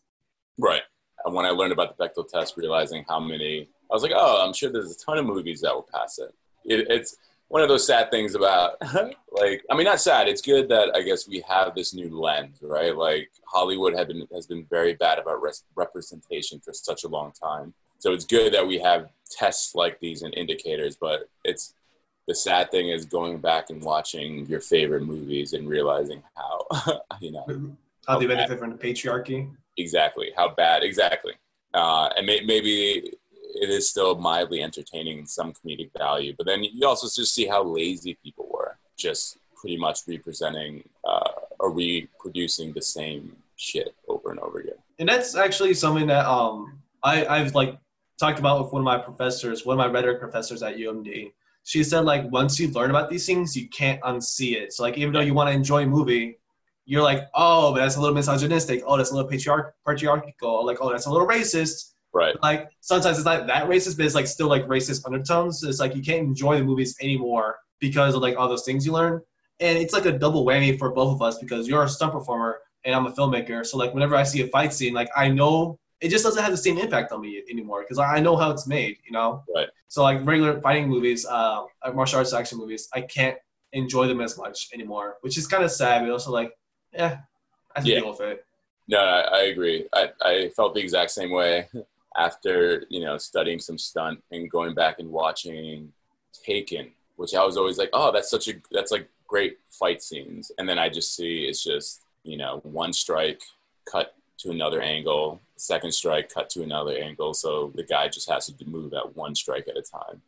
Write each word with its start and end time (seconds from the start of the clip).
Right. 0.59 0.83
And 1.25 1.33
when 1.33 1.45
I 1.45 1.49
learned 1.49 1.73
about 1.73 1.97
the 1.97 2.07
Bechdel 2.07 2.29
test, 2.29 2.55
realizing 2.57 3.03
how 3.09 3.19
many, 3.19 3.67
I 3.91 3.93
was 3.93 4.03
like, 4.03 4.13
oh, 4.15 4.45
I'm 4.45 4.53
sure 4.53 4.71
there's 4.71 4.91
a 4.91 5.05
ton 5.05 5.17
of 5.17 5.25
movies 5.25 5.61
that 5.61 5.73
will 5.73 5.87
pass 5.93 6.19
it. 6.19 6.33
it 6.63 6.87
it's 6.89 7.17
one 7.49 7.61
of 7.61 7.67
those 7.67 7.85
sad 7.85 8.09
things 8.11 8.35
about, 8.35 8.77
like, 9.31 9.63
I 9.69 9.75
mean, 9.75 9.85
not 9.85 9.99
sad. 9.99 10.27
It's 10.27 10.41
good 10.41 10.69
that 10.69 10.95
I 10.95 11.01
guess 11.01 11.27
we 11.27 11.43
have 11.47 11.75
this 11.75 11.93
new 11.93 12.17
lens, 12.19 12.59
right? 12.61 12.95
Like 12.95 13.29
Hollywood 13.45 13.95
had 13.95 14.07
been 14.07 14.25
has 14.33 14.47
been 14.47 14.65
very 14.69 14.93
bad 14.93 15.19
about 15.19 15.41
res- 15.41 15.63
representation 15.75 16.59
for 16.59 16.73
such 16.73 17.03
a 17.03 17.07
long 17.07 17.31
time. 17.31 17.73
So 17.97 18.13
it's 18.13 18.25
good 18.25 18.53
that 18.53 18.65
we 18.65 18.79
have 18.79 19.09
tests 19.29 19.75
like 19.75 19.99
these 19.99 20.21
and 20.21 20.33
indicators. 20.35 20.95
But 20.95 21.29
it's 21.43 21.73
the 22.27 22.35
sad 22.35 22.71
thing 22.71 22.89
is 22.89 23.05
going 23.05 23.39
back 23.39 23.71
and 23.71 23.83
watching 23.83 24.45
your 24.45 24.61
favorite 24.61 25.03
movies 25.03 25.53
and 25.53 25.67
realizing 25.67 26.23
how, 26.35 26.67
you 27.19 27.31
know, 27.31 27.75
how 28.07 28.19
they 28.19 28.27
benefit 28.27 28.59
from 28.59 28.71
the 28.71 28.77
patriarchy 28.77 29.49
exactly 29.77 30.31
how 30.35 30.49
bad 30.49 30.83
exactly 30.83 31.33
uh, 31.73 32.09
and 32.17 32.25
may, 32.25 32.41
maybe 32.41 33.13
it 33.55 33.69
is 33.69 33.89
still 33.89 34.15
mildly 34.15 34.61
entertaining 34.61 35.25
some 35.25 35.53
comedic 35.53 35.89
value 35.97 36.33
but 36.37 36.45
then 36.45 36.63
you 36.63 36.87
also 36.87 37.07
just 37.07 37.33
see 37.33 37.47
how 37.47 37.63
lazy 37.63 38.17
people 38.23 38.47
were 38.51 38.77
just 38.97 39.37
pretty 39.55 39.77
much 39.77 39.99
representing 40.07 40.87
uh, 41.05 41.31
or 41.59 41.71
reproducing 41.71 42.71
the 42.73 42.81
same 42.81 43.35
shit 43.55 43.93
over 44.07 44.31
and 44.31 44.39
over 44.39 44.59
again 44.59 44.77
and 44.99 45.09
that's 45.09 45.35
actually 45.35 45.73
something 45.73 46.07
that 46.07 46.25
um 46.25 46.79
I, 47.03 47.25
I've 47.25 47.55
like 47.55 47.77
talked 48.19 48.39
about 48.39 48.61
with 48.61 48.73
one 48.73 48.81
of 48.81 48.85
my 48.85 48.97
professors 48.97 49.65
one 49.65 49.79
of 49.79 49.85
my 49.85 49.91
rhetoric 49.91 50.19
professors 50.19 50.63
at 50.63 50.77
UMD 50.77 51.31
she 51.63 51.83
said 51.83 52.01
like 52.01 52.29
once 52.31 52.59
you 52.59 52.69
learn 52.69 52.89
about 52.89 53.09
these 53.09 53.25
things 53.25 53.55
you 53.55 53.67
can't 53.69 54.01
unsee 54.01 54.55
it 54.55 54.73
so 54.73 54.83
like 54.83 54.97
even 54.97 55.13
though 55.13 55.19
you 55.19 55.33
want 55.33 55.49
to 55.49 55.53
enjoy 55.53 55.83
a 55.83 55.87
movie 55.87 56.39
you're 56.89 57.03
like, 57.03 57.29
oh, 57.35 57.71
but 57.71 57.81
that's 57.81 57.97
a 57.97 58.01
little 58.01 58.15
misogynistic. 58.15 58.81
Oh, 58.83 58.97
that's 58.97 59.11
a 59.11 59.13
little 59.15 59.29
patriarch- 59.29 59.75
patriarchal. 59.87 60.65
Like, 60.65 60.79
oh, 60.81 60.89
that's 60.89 61.05
a 61.05 61.11
little 61.11 61.27
racist. 61.27 61.91
Right. 62.13 62.35
Like 62.41 62.69
sometimes 62.81 63.17
it's 63.17 63.25
not 63.25 63.47
that 63.47 63.67
racist, 63.67 63.97
but 63.97 64.05
it's 64.05 64.15
like 64.15 64.27
still 64.27 64.47
like 64.47 64.65
racist 64.65 65.05
undertones. 65.05 65.63
It's 65.63 65.79
like 65.79 65.95
you 65.95 66.01
can't 66.01 66.21
enjoy 66.21 66.57
the 66.57 66.63
movies 66.63 66.97
anymore 67.01 67.57
because 67.79 68.15
of 68.15 68.21
like 68.21 68.37
all 68.37 68.49
those 68.49 68.65
things 68.65 68.85
you 68.85 68.93
learn. 68.93 69.21
And 69.59 69.77
it's 69.77 69.93
like 69.93 70.05
a 70.05 70.11
double 70.11 70.45
whammy 70.45 70.77
for 70.77 70.91
both 70.91 71.13
of 71.13 71.21
us 71.21 71.37
because 71.37 71.67
you're 71.67 71.83
a 71.83 71.89
stunt 71.89 72.13
performer 72.13 72.59
and 72.85 72.95
I'm 72.95 73.05
a 73.05 73.11
filmmaker. 73.11 73.65
So 73.65 73.77
like 73.77 73.93
whenever 73.93 74.15
I 74.15 74.23
see 74.23 74.41
a 74.41 74.47
fight 74.47 74.73
scene, 74.73 74.93
like 74.93 75.09
I 75.15 75.29
know 75.29 75.77
it 76.01 76.09
just 76.09 76.23
doesn't 76.23 76.41
have 76.41 76.51
the 76.51 76.57
same 76.57 76.77
impact 76.77 77.11
on 77.11 77.21
me 77.21 77.43
anymore 77.49 77.81
because 77.81 77.99
I 77.99 78.19
know 78.19 78.37
how 78.37 78.51
it's 78.51 78.67
made, 78.67 78.97
you 79.05 79.11
know. 79.11 79.43
Right. 79.53 79.67
So 79.89 80.03
like 80.03 80.25
regular 80.25 80.61
fighting 80.61 80.87
movies, 80.87 81.25
uh, 81.25 81.63
martial 81.93 82.19
arts 82.19 82.33
action 82.33 82.57
movies, 82.57 82.87
I 82.93 83.01
can't 83.01 83.37
enjoy 83.73 84.07
them 84.07 84.21
as 84.21 84.37
much 84.37 84.69
anymore, 84.73 85.17
which 85.21 85.37
is 85.37 85.45
kind 85.45 85.63
of 85.63 85.71
sad. 85.71 86.01
But 86.01 86.11
also 86.11 86.31
like 86.31 86.53
yeah, 86.93 87.19
I 87.75 87.81
can 87.81 87.85
deal 87.85 88.09
with 88.09 88.21
it. 88.21 88.45
No, 88.87 88.97
I, 88.97 89.19
I 89.19 89.39
agree. 89.43 89.87
I, 89.93 90.09
I 90.21 90.49
felt 90.55 90.73
the 90.73 90.81
exact 90.81 91.11
same 91.11 91.31
way 91.31 91.67
after 92.17 92.85
you 92.89 93.01
know 93.01 93.17
studying 93.17 93.59
some 93.59 93.77
stunt 93.77 94.21
and 94.31 94.49
going 94.49 94.73
back 94.73 94.99
and 94.99 95.11
watching 95.11 95.93
Taken, 96.45 96.91
which 97.17 97.33
I 97.35 97.43
was 97.43 97.57
always 97.57 97.77
like, 97.77 97.89
oh, 97.91 98.11
that's 98.11 98.29
such 98.29 98.47
a 98.47 98.53
that's 98.71 98.91
like 98.91 99.09
great 99.27 99.57
fight 99.67 100.01
scenes, 100.01 100.51
and 100.57 100.69
then 100.69 100.79
I 100.79 100.89
just 100.89 101.15
see 101.15 101.45
it's 101.45 101.63
just 101.63 102.01
you 102.23 102.37
know 102.37 102.59
one 102.63 102.93
strike 102.93 103.41
cut 103.91 104.15
to 104.39 104.51
another 104.51 104.81
angle, 104.81 105.41
second 105.57 105.91
strike 105.91 106.33
cut 106.33 106.49
to 106.51 106.63
another 106.63 106.97
angle, 106.97 107.33
so 107.33 107.71
the 107.75 107.83
guy 107.83 108.07
just 108.07 108.29
has 108.29 108.45
to 108.45 108.65
move 108.65 108.93
at 108.93 109.15
one 109.15 109.35
strike 109.35 109.67
at 109.67 109.77
a 109.77 109.81
time. 109.81 110.21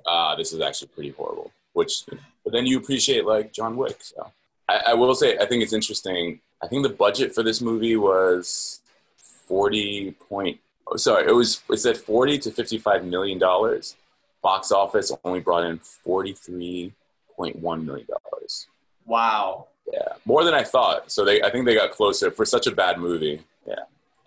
Ah, 0.06 0.32
uh, 0.32 0.36
this 0.36 0.52
is 0.52 0.60
actually 0.60 0.88
pretty 0.88 1.10
horrible. 1.10 1.52
Which, 1.74 2.04
but 2.42 2.52
then 2.52 2.66
you 2.66 2.78
appreciate 2.78 3.26
like 3.26 3.52
John 3.52 3.76
Wick, 3.76 3.98
so. 4.00 4.32
I, 4.68 4.82
I 4.88 4.94
will 4.94 5.14
say, 5.14 5.36
I 5.38 5.46
think 5.46 5.62
it's 5.62 5.72
interesting. 5.72 6.40
I 6.62 6.66
think 6.66 6.82
the 6.82 6.92
budget 6.92 7.34
for 7.34 7.42
this 7.42 7.60
movie 7.60 7.96
was 7.96 8.80
forty 9.46 10.12
point. 10.12 10.58
Oh, 10.90 10.96
sorry, 10.96 11.28
it 11.28 11.34
was 11.34 11.62
it 11.70 11.76
said 11.78 11.96
forty 11.96 12.38
to 12.38 12.50
fifty-five 12.50 13.04
million 13.04 13.38
dollars. 13.38 13.96
Box 14.42 14.72
office 14.72 15.12
only 15.24 15.40
brought 15.40 15.64
in 15.64 15.78
forty-three 15.78 16.92
point 17.36 17.56
one 17.56 17.86
million 17.86 18.06
dollars. 18.06 18.66
Wow. 19.06 19.68
Yeah, 19.92 20.08
more 20.24 20.44
than 20.44 20.54
I 20.54 20.62
thought. 20.62 21.10
So 21.10 21.24
they, 21.24 21.42
I 21.42 21.50
think 21.50 21.64
they 21.64 21.74
got 21.74 21.90
closer 21.90 22.30
for 22.30 22.44
such 22.44 22.66
a 22.66 22.70
bad 22.72 22.98
movie. 22.98 23.42
Yeah, 23.66 23.74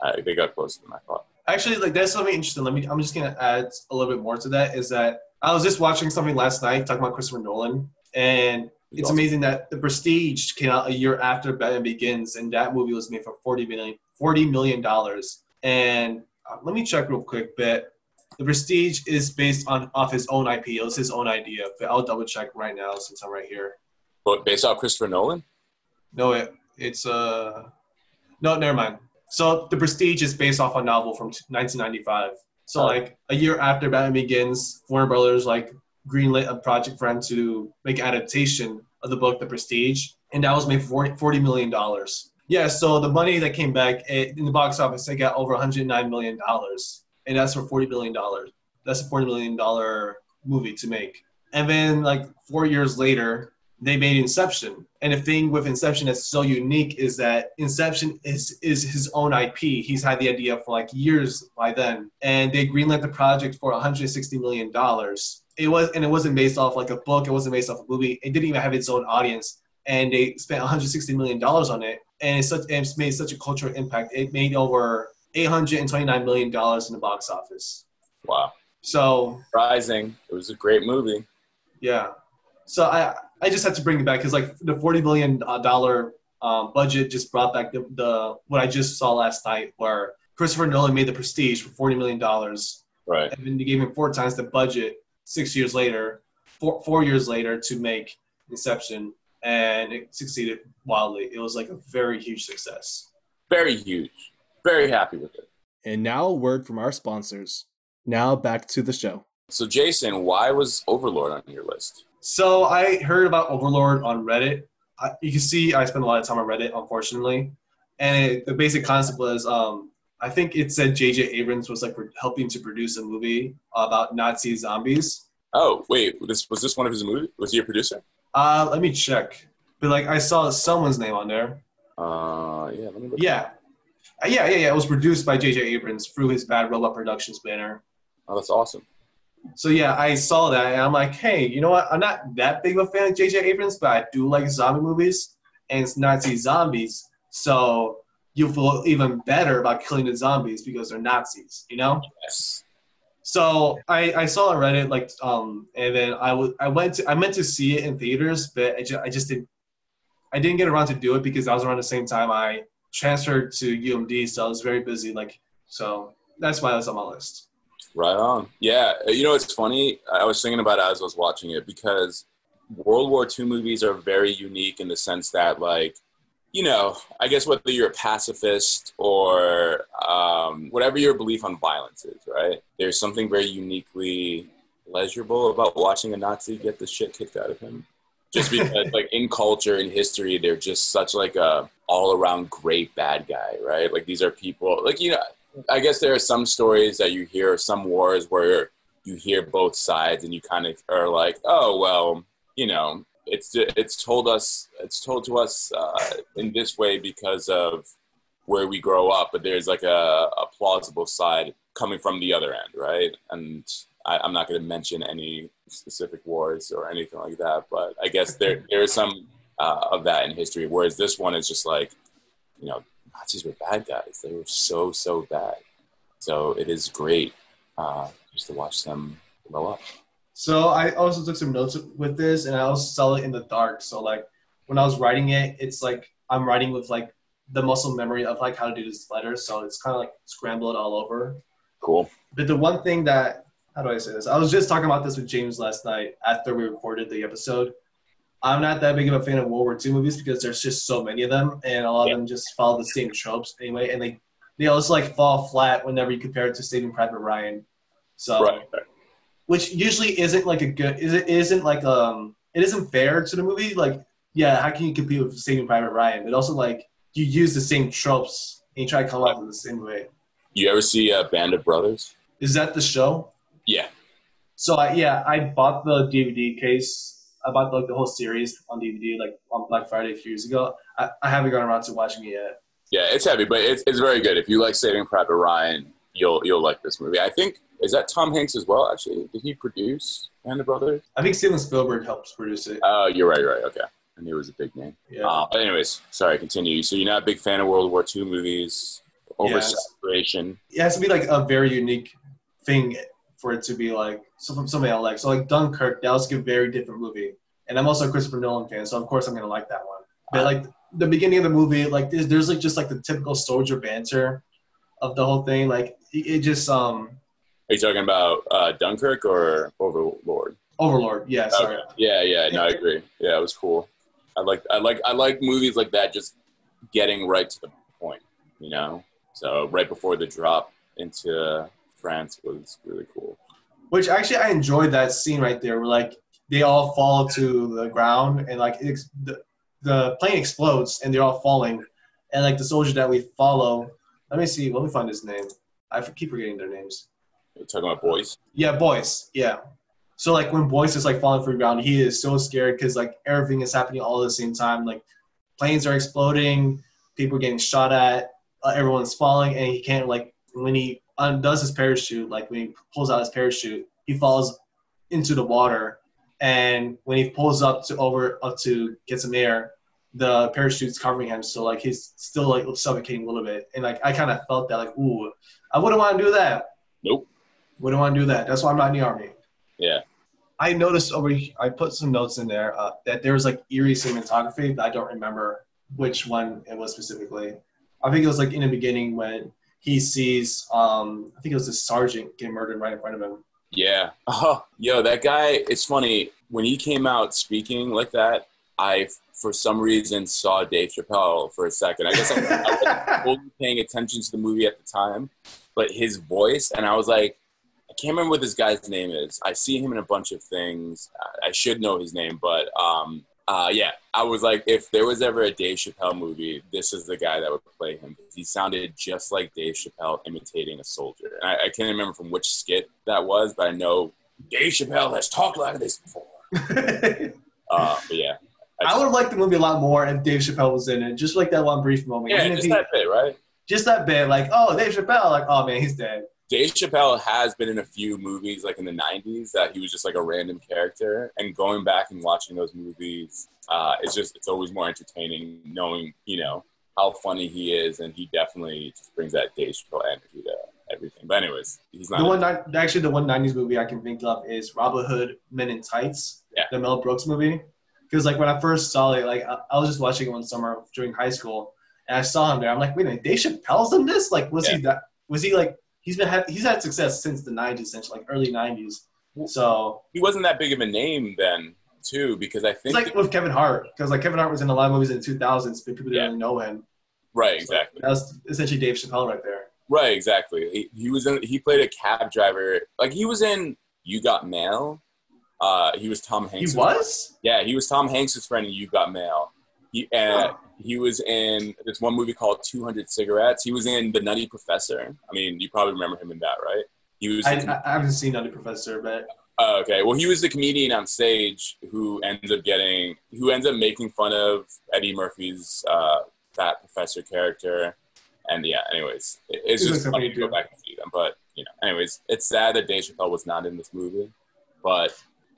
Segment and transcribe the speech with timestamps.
[0.01, 1.25] uh, they got closer than I thought.
[1.47, 2.63] Actually, like that's something interesting.
[2.63, 2.85] Let me.
[2.85, 4.75] I'm just gonna add a little bit more to that.
[4.75, 9.05] Is that I was just watching something last night talking about Christopher Nolan, and it's
[9.05, 9.15] awesome.
[9.15, 13.09] amazing that The Prestige came out a year after Batman Begins, and that movie was
[13.09, 15.43] made for forty million, forty million dollars.
[15.63, 16.23] And
[16.63, 17.93] let me check real quick, but
[18.37, 20.67] The Prestige is based on off his own IP.
[20.69, 23.75] It was his own idea, but I'll double check right now since I'm right here.
[24.25, 25.43] But based off Christopher Nolan.
[26.13, 27.63] No, it, it's uh,
[28.41, 28.97] no, never mind.
[29.29, 32.31] So The Prestige is based off a novel from 1995.
[32.65, 32.85] So Oh.
[32.85, 35.73] like a year after Batman Begins, Warner Brothers like
[36.07, 40.53] greenlit a project for him to make adaptation of the book The Prestige, and that
[40.55, 42.31] was made for 40 million dollars.
[42.47, 45.53] Yeah, so the money that came back it, in the box office, they got over
[45.53, 48.51] 109 million dollars, and that's for 40 billion dollars.
[48.85, 51.23] That's a 40 million dollar movie to make.
[51.53, 53.53] And then like four years later,
[53.83, 54.85] they made Inception.
[55.01, 59.33] And the thing with Inception that's so unique is that Inception is is his own
[59.33, 59.57] IP.
[59.57, 63.71] He's had the idea for like years by then, and they greenlit the project for
[63.71, 65.43] 160 million dollars.
[65.57, 67.27] It was and it wasn't based off like a book.
[67.27, 68.19] It wasn't based off a movie.
[68.23, 71.99] It didn't even have its own audience, and they spent 160 million dollars on it,
[72.23, 74.11] and it's such and it's made such a cultural impact.
[74.15, 77.85] It made over 829 million dollars in the box office.
[78.25, 78.53] Wow.
[78.81, 80.15] So Surprising.
[80.29, 81.25] It was a great movie.
[81.79, 82.07] yeah.
[82.65, 86.13] So I I just had to bring it back because like the forty million dollar
[86.41, 90.67] um, budget just brought back the, the what I just saw last night, where Christopher
[90.67, 93.31] Nolan made The Prestige for forty million dollars, Right.
[93.33, 96.21] and then they gave him four times the budget six years later,
[96.59, 98.17] four four years later to make
[98.49, 101.29] Inception, and it succeeded wildly.
[101.33, 103.11] It was like a very huge success.
[103.49, 104.31] Very huge.
[104.63, 105.49] Very happy with it.
[105.85, 107.65] And now a word from our sponsors.
[108.05, 109.25] Now back to the show.
[109.49, 112.05] So Jason, why was Overlord on your list?
[112.21, 114.63] So I heard about Overlord on Reddit.
[114.99, 117.51] I, you can see I spend a lot of time on Reddit, unfortunately.
[117.99, 121.31] And it, the basic concept was, um, I think it said J.J.
[121.31, 125.27] Abrams was like helping to produce a movie about Nazi zombies.
[125.53, 127.29] Oh, wait, this was this one of his movies?
[127.37, 128.01] Was he a producer?
[128.33, 129.47] Uh, let me check.
[129.79, 131.61] But like I saw someone's name on there.
[131.97, 132.85] Uh, yeah.
[132.85, 133.19] Let me look.
[133.21, 133.49] Yeah,
[134.23, 134.67] Uh, yeah, yeah, yeah.
[134.69, 135.61] It was produced by J.J.
[135.61, 137.83] Abrams through his Bad Robot Productions banner.
[138.27, 138.81] Oh, that's awesome.
[139.55, 141.87] So yeah, I saw that and I'm like, hey, you know what?
[141.91, 143.39] I'm not that big of a fan of J.J.
[143.39, 145.35] Abrams, but I do like zombie movies
[145.69, 147.09] and it's Nazi zombies.
[147.29, 147.99] So
[148.35, 152.01] you feel even better about killing the zombies because they're Nazis, you know?
[152.23, 152.62] Yes.
[153.23, 157.15] So I, I saw on Reddit like um and then I I went to I
[157.15, 159.47] meant to see it in theaters, but I just, I just didn't
[160.33, 162.63] I didn't get around to do it because I was around the same time I
[162.93, 165.13] transferred to UMD, so I was very busy.
[165.13, 167.47] Like so that's why it was on my list.
[167.95, 168.47] Right on.
[168.59, 168.93] Yeah.
[169.07, 169.99] You know, it's funny.
[170.11, 172.25] I was thinking about it as I was watching it because
[172.75, 175.95] World War II movies are very unique in the sense that, like,
[176.53, 182.05] you know, I guess whether you're a pacifist or um, whatever your belief on violence
[182.05, 182.61] is, right?
[182.77, 184.47] There's something very uniquely
[184.89, 187.85] pleasurable about watching a Nazi get the shit kicked out of him.
[188.31, 192.93] Just because, like, in culture, in history, they're just such like a all around great
[192.95, 193.91] bad guy, right?
[193.91, 195.21] Like, these are people, like, you know,
[195.69, 198.71] I guess there are some stories that you hear, some wars where
[199.05, 202.23] you hear both sides, and you kind of are like, oh well,
[202.55, 205.99] you know, it's it's told us, it's told to us uh,
[206.35, 207.87] in this way because of
[208.45, 212.53] where we grow up, but there's like a, a plausible side coming from the other
[212.53, 213.15] end, right?
[213.31, 213.63] And
[214.05, 218.09] I, I'm not going to mention any specific wars or anything like that, but I
[218.09, 219.27] guess there there is some
[219.59, 220.67] uh, of that in history.
[220.67, 221.91] Whereas this one is just like,
[222.59, 222.83] you know,
[223.13, 224.21] Nazis were bad guys.
[224.23, 225.55] They were so so bad.
[226.19, 227.33] So it is great
[227.77, 229.79] uh, just to watch them blow up.
[230.33, 233.43] So I also took some notes with this, and I also saw it in the
[233.43, 233.81] dark.
[233.81, 234.25] So like
[234.65, 237.13] when I was writing it, it's like I'm writing with like
[237.51, 239.35] the muscle memory of like how to do this letter.
[239.35, 241.37] So it's kind of like scrambled all over.
[241.81, 242.09] Cool.
[242.35, 244.27] But the one thing that how do I say this?
[244.27, 247.73] I was just talking about this with James last night after we recorded the episode.
[248.41, 250.85] I'm not that big of a fan of World War II movies because there's just
[250.85, 253.89] so many of them, and a lot of them just follow the same tropes anyway,
[253.89, 254.19] and they
[254.57, 257.65] they also like fall flat whenever you compare it to Saving Private Ryan.
[258.17, 258.61] So Right.
[259.45, 263.35] Which usually isn't like a good is it isn't like um it isn't fair to
[263.35, 263.73] the movie.
[263.73, 264.01] Like
[264.33, 266.23] yeah how can you compete with saving private ryan?
[266.23, 269.47] But also like you use the same tropes and you try to come up with
[269.47, 270.07] the same way.
[270.53, 272.15] You ever see a Band of Brothers?
[272.39, 273.31] is that the show?
[273.65, 273.87] Yeah.
[274.55, 277.31] so I, yeah i bought the dvd case.
[277.45, 280.45] I bought like the whole series on dvd like on black friday a few years
[280.45, 280.75] ago.
[280.97, 282.59] I, I haven't gotten around to watching it yet.
[282.91, 284.37] Yeah, it's heavy, but it's, it's very good.
[284.37, 287.19] If you like Saving Private Ryan, you'll you'll like this movie.
[287.19, 288.89] I think is that Tom Hanks as well.
[288.91, 291.01] Actually, did he produce Band of Brothers?
[291.15, 293.39] i think steven spielberg helps produce it Oh, you're right.
[293.39, 293.63] You're right.
[293.65, 293.81] Okay,
[294.17, 294.95] I knew it was a big name.
[295.09, 296.37] yeah Uh, but anyways, sorry.
[296.37, 296.81] Continue.
[296.83, 299.01] So you're not a big fan of World War II movies?
[299.39, 300.57] Oversaturation.
[300.69, 302.13] it has to be like a very unique
[302.65, 302.95] thing
[303.37, 305.17] for it to be like so from something I like.
[305.19, 307.33] So like Dunkirk, that was like a very different movie,
[307.67, 310.01] and I'm also a Christopher Nolan fan, so of course I'm gonna like that one.
[310.31, 313.35] But like the beginning of the movie, like there's, there's like just like the typical
[313.35, 314.43] soldier banter
[315.03, 315.67] of the whole thing.
[315.67, 317.09] Like it, just um
[317.69, 320.55] Are you talking about uh, Dunkirk or Overlord?
[320.79, 321.75] Overlord, yeah, sorry.
[321.75, 321.93] Okay.
[321.97, 322.49] Yeah, yeah.
[322.49, 323.01] No, I agree.
[323.19, 323.87] Yeah, it was cool.
[324.35, 326.35] I like I like I like movies like that, just
[326.91, 328.23] getting right to the point,
[328.59, 329.03] you know.
[329.33, 331.69] So right before the drop into
[332.01, 333.37] France was really cool.
[333.89, 336.15] Which actually, I enjoyed that scene right there, where like
[336.49, 339.43] they all fall to the ground and like it's, the
[339.81, 341.83] the plane explodes and they're all falling,
[342.33, 343.91] and like the soldier that we follow.
[344.33, 344.73] Let me see.
[344.73, 345.43] Let me find his name.
[345.91, 347.07] I keep forgetting their names.
[347.55, 348.35] You're talking about Boyce.
[348.55, 349.29] Yeah, Boyce.
[349.35, 349.57] Yeah.
[350.15, 352.95] So like when Boyce is like falling through the ground, he is so scared because
[352.95, 354.85] like everything is happening all at the same time.
[354.85, 355.03] Like
[355.59, 356.83] planes are exploding,
[357.15, 358.31] people are getting shot at,
[358.63, 362.73] uh, everyone's falling, and he can't like when he undoes his parachute, like when he
[362.91, 364.59] pulls out his parachute, he falls
[365.11, 365.99] into the water,
[366.41, 369.73] and when he pulls up to over up to get some air,
[370.13, 373.99] the parachute's covering him, so like he's still like suffocating a little bit, and like
[374.03, 375.31] I kind of felt that like ooh,
[375.71, 376.69] I wouldn't want to do that.
[377.03, 377.27] Nope.
[377.79, 378.47] Wouldn't want to do that.
[378.47, 379.29] That's why I'm not in the army.
[379.77, 379.99] Yeah.
[380.59, 381.31] I noticed over.
[381.59, 384.75] I put some notes in there uh, that there was like eerie cinematography.
[384.75, 387.55] But I don't remember which one it was specifically.
[388.03, 390.67] I think it was like in the beginning when he sees.
[390.71, 393.43] Um, I think it was the sergeant get murdered right in front of him.
[393.71, 394.11] Yeah.
[394.27, 395.63] Oh, yo, that guy.
[395.67, 398.47] It's funny when he came out speaking like that.
[398.77, 402.07] I, for some reason, saw Dave Chappelle for a second.
[402.07, 405.29] I guess I, I wasn't paying attention to the movie at the time,
[405.75, 407.37] but his voice, and I was like,
[407.89, 409.39] I can't remember what this guy's name is.
[409.43, 411.11] I see him in a bunch of things.
[411.43, 415.21] I should know his name, but um, uh, yeah, I was like, if there was
[415.21, 418.15] ever a Dave Chappelle movie, this is the guy that would play him.
[418.33, 421.29] He sounded just like Dave Chappelle imitating a soldier.
[421.41, 424.13] And I, I can't remember from which skit that was, but I know
[424.49, 426.23] Dave Chappelle has talked like this before.
[427.69, 428.37] uh, but yeah.
[428.87, 431.15] I, would have liked the movie a lot more if Dave Chappelle was in it,
[431.15, 432.33] just like that one brief moment.
[432.33, 433.37] Yeah, Even just he- that bit, right?
[433.67, 436.23] just that bit, like, oh, Dave Chappelle, like, oh man, he's dead.
[436.49, 439.91] Dave Chappelle has been in a few movies, like in the '90s, that he was
[439.91, 441.31] just like a random character.
[441.37, 446.13] And going back and watching those movies, uh, it's just it's always more entertaining knowing
[446.25, 446.63] you know
[446.97, 450.53] how funny he is, and he definitely just brings that Dave Chappelle energy to
[450.93, 451.23] everything.
[451.25, 452.19] But anyways, he's not.
[452.19, 455.69] The one, actually, the one '90s movie I can think of is Robin Hood Men
[455.69, 456.65] in Tights, Yeah.
[456.71, 457.61] the Mel Brooks movie.
[458.13, 460.43] Because like when I first saw it, like I, I was just watching it one
[460.43, 461.73] summer during high school,
[462.07, 462.69] and I saw him there.
[462.69, 464.31] I'm like, wait a minute, Dave Chappelle's in this?
[464.31, 465.01] Like, was he that?
[465.29, 465.75] Was he like?
[466.01, 468.93] He's been had, he's had success since the '90s, essentially, like early '90s.
[469.47, 471.73] So he wasn't that big of a name then,
[472.03, 474.69] too, because I it's think like with Kevin Hart, because like Kevin Hart was in
[474.69, 476.25] a lot of movies in the 2000s, but people didn't Yeah.
[476.25, 476.83] really know him.
[477.33, 478.01] right, So exactly.
[478.03, 479.69] that was essentially Dave Chappelle right there.
[479.89, 480.69] Right, exactly.
[480.71, 481.41] He, he was in.
[481.41, 482.81] He played a cab driver.
[482.99, 485.01] Like he was in You Got Mail.
[485.63, 486.73] Uh, he was Tom Hanks.
[486.73, 487.37] He was.
[487.41, 489.51] Yeah, he was Tom Hanks' friend in You Got Mail.
[489.93, 490.51] He and
[490.83, 493.63] he was in this one movie called Two Hundred Cigarettes.
[493.63, 495.15] He was in The Nutty Professor.
[495.29, 496.83] I mean, you probably remember him in that, right?
[497.19, 497.45] He was.
[497.45, 499.27] I, I I haven't seen Nutty Professor, but
[499.59, 500.01] Oh, okay.
[500.01, 504.09] Well, he was the comedian on stage who ends up getting, who ends up making
[504.09, 506.21] fun of Eddie Murphy's uh,
[506.53, 507.95] fat professor character.
[508.49, 511.09] And yeah, anyways, it- it's He's just funny to go back and see them.
[511.13, 514.29] But you know, anyways, it's sad that Dave Chappelle was not in this movie.
[514.83, 515.11] But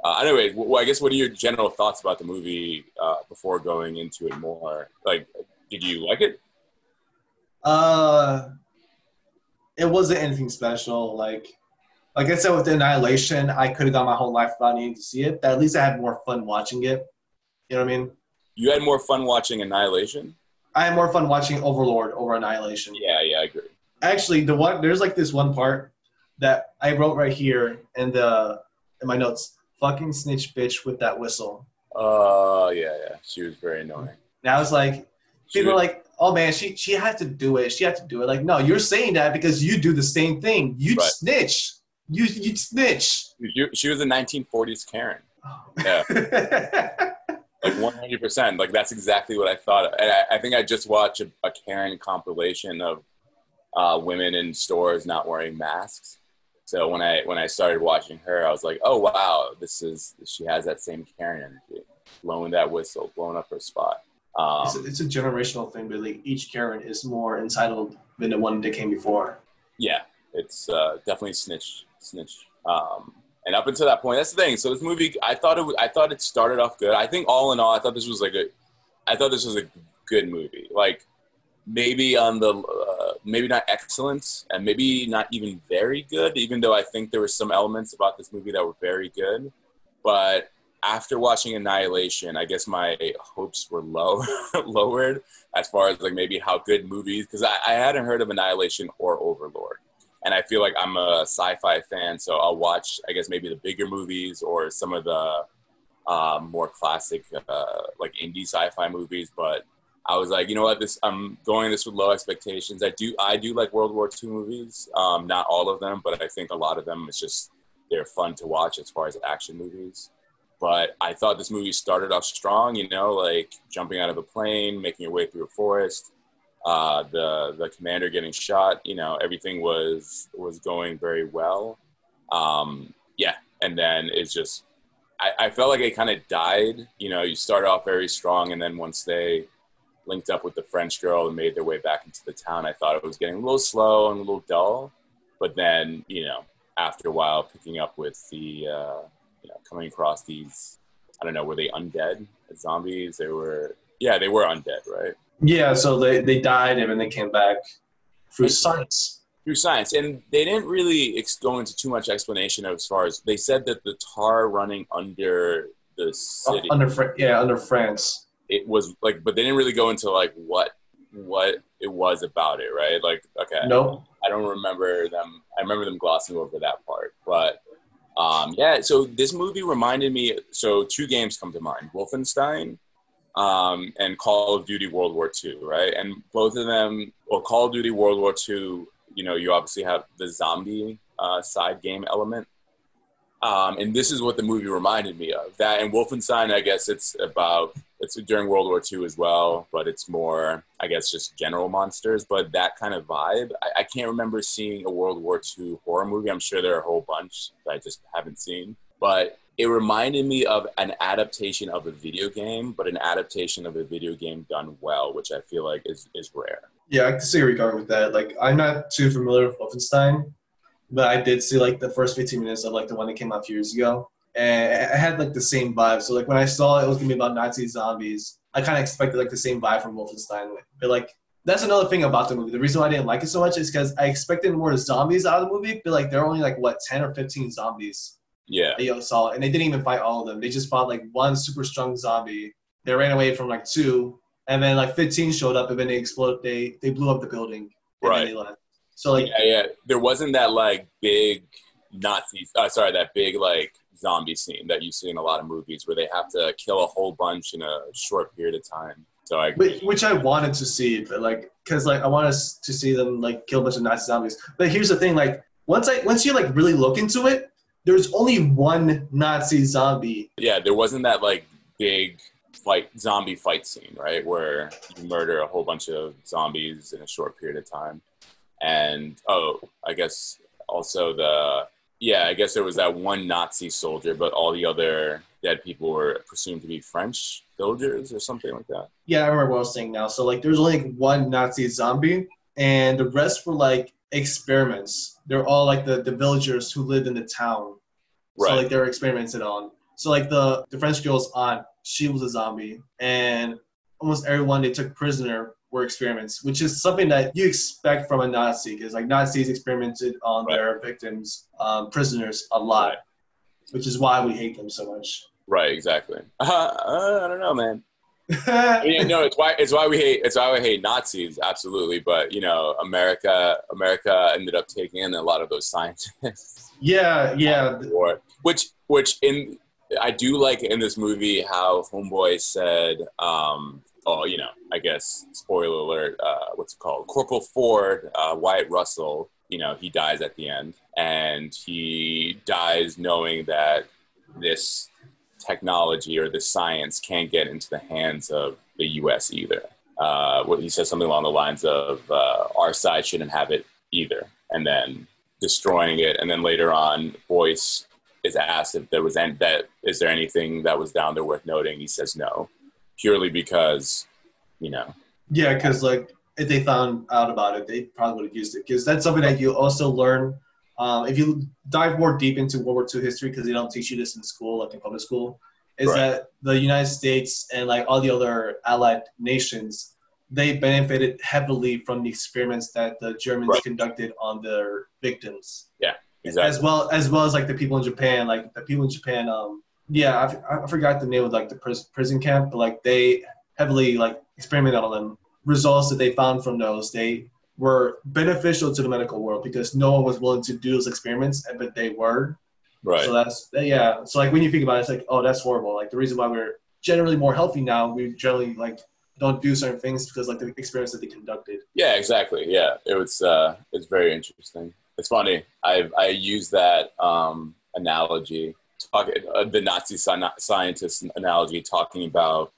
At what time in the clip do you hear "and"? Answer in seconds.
34.43-34.53, 49.99-50.11, 73.45-73.55, 84.51-84.63, 100.25-100.33, 133.61-133.77, 138.51-138.61, 141.27-141.35, 144.11-144.19, 156.79-156.89, 159.93-160.21, 183.99-184.17, 185.93-186.23, 193.77-193.93, 195.79-195.93, 224.35-224.91, 239.31-239.41, 244.47-244.61, 245.71-245.79, 278.61-279.17, 292.57-292.99, 302.99-303.57, 340.97-341.53, 354.51-354.65, 356.19-356.29, 377.53-377.67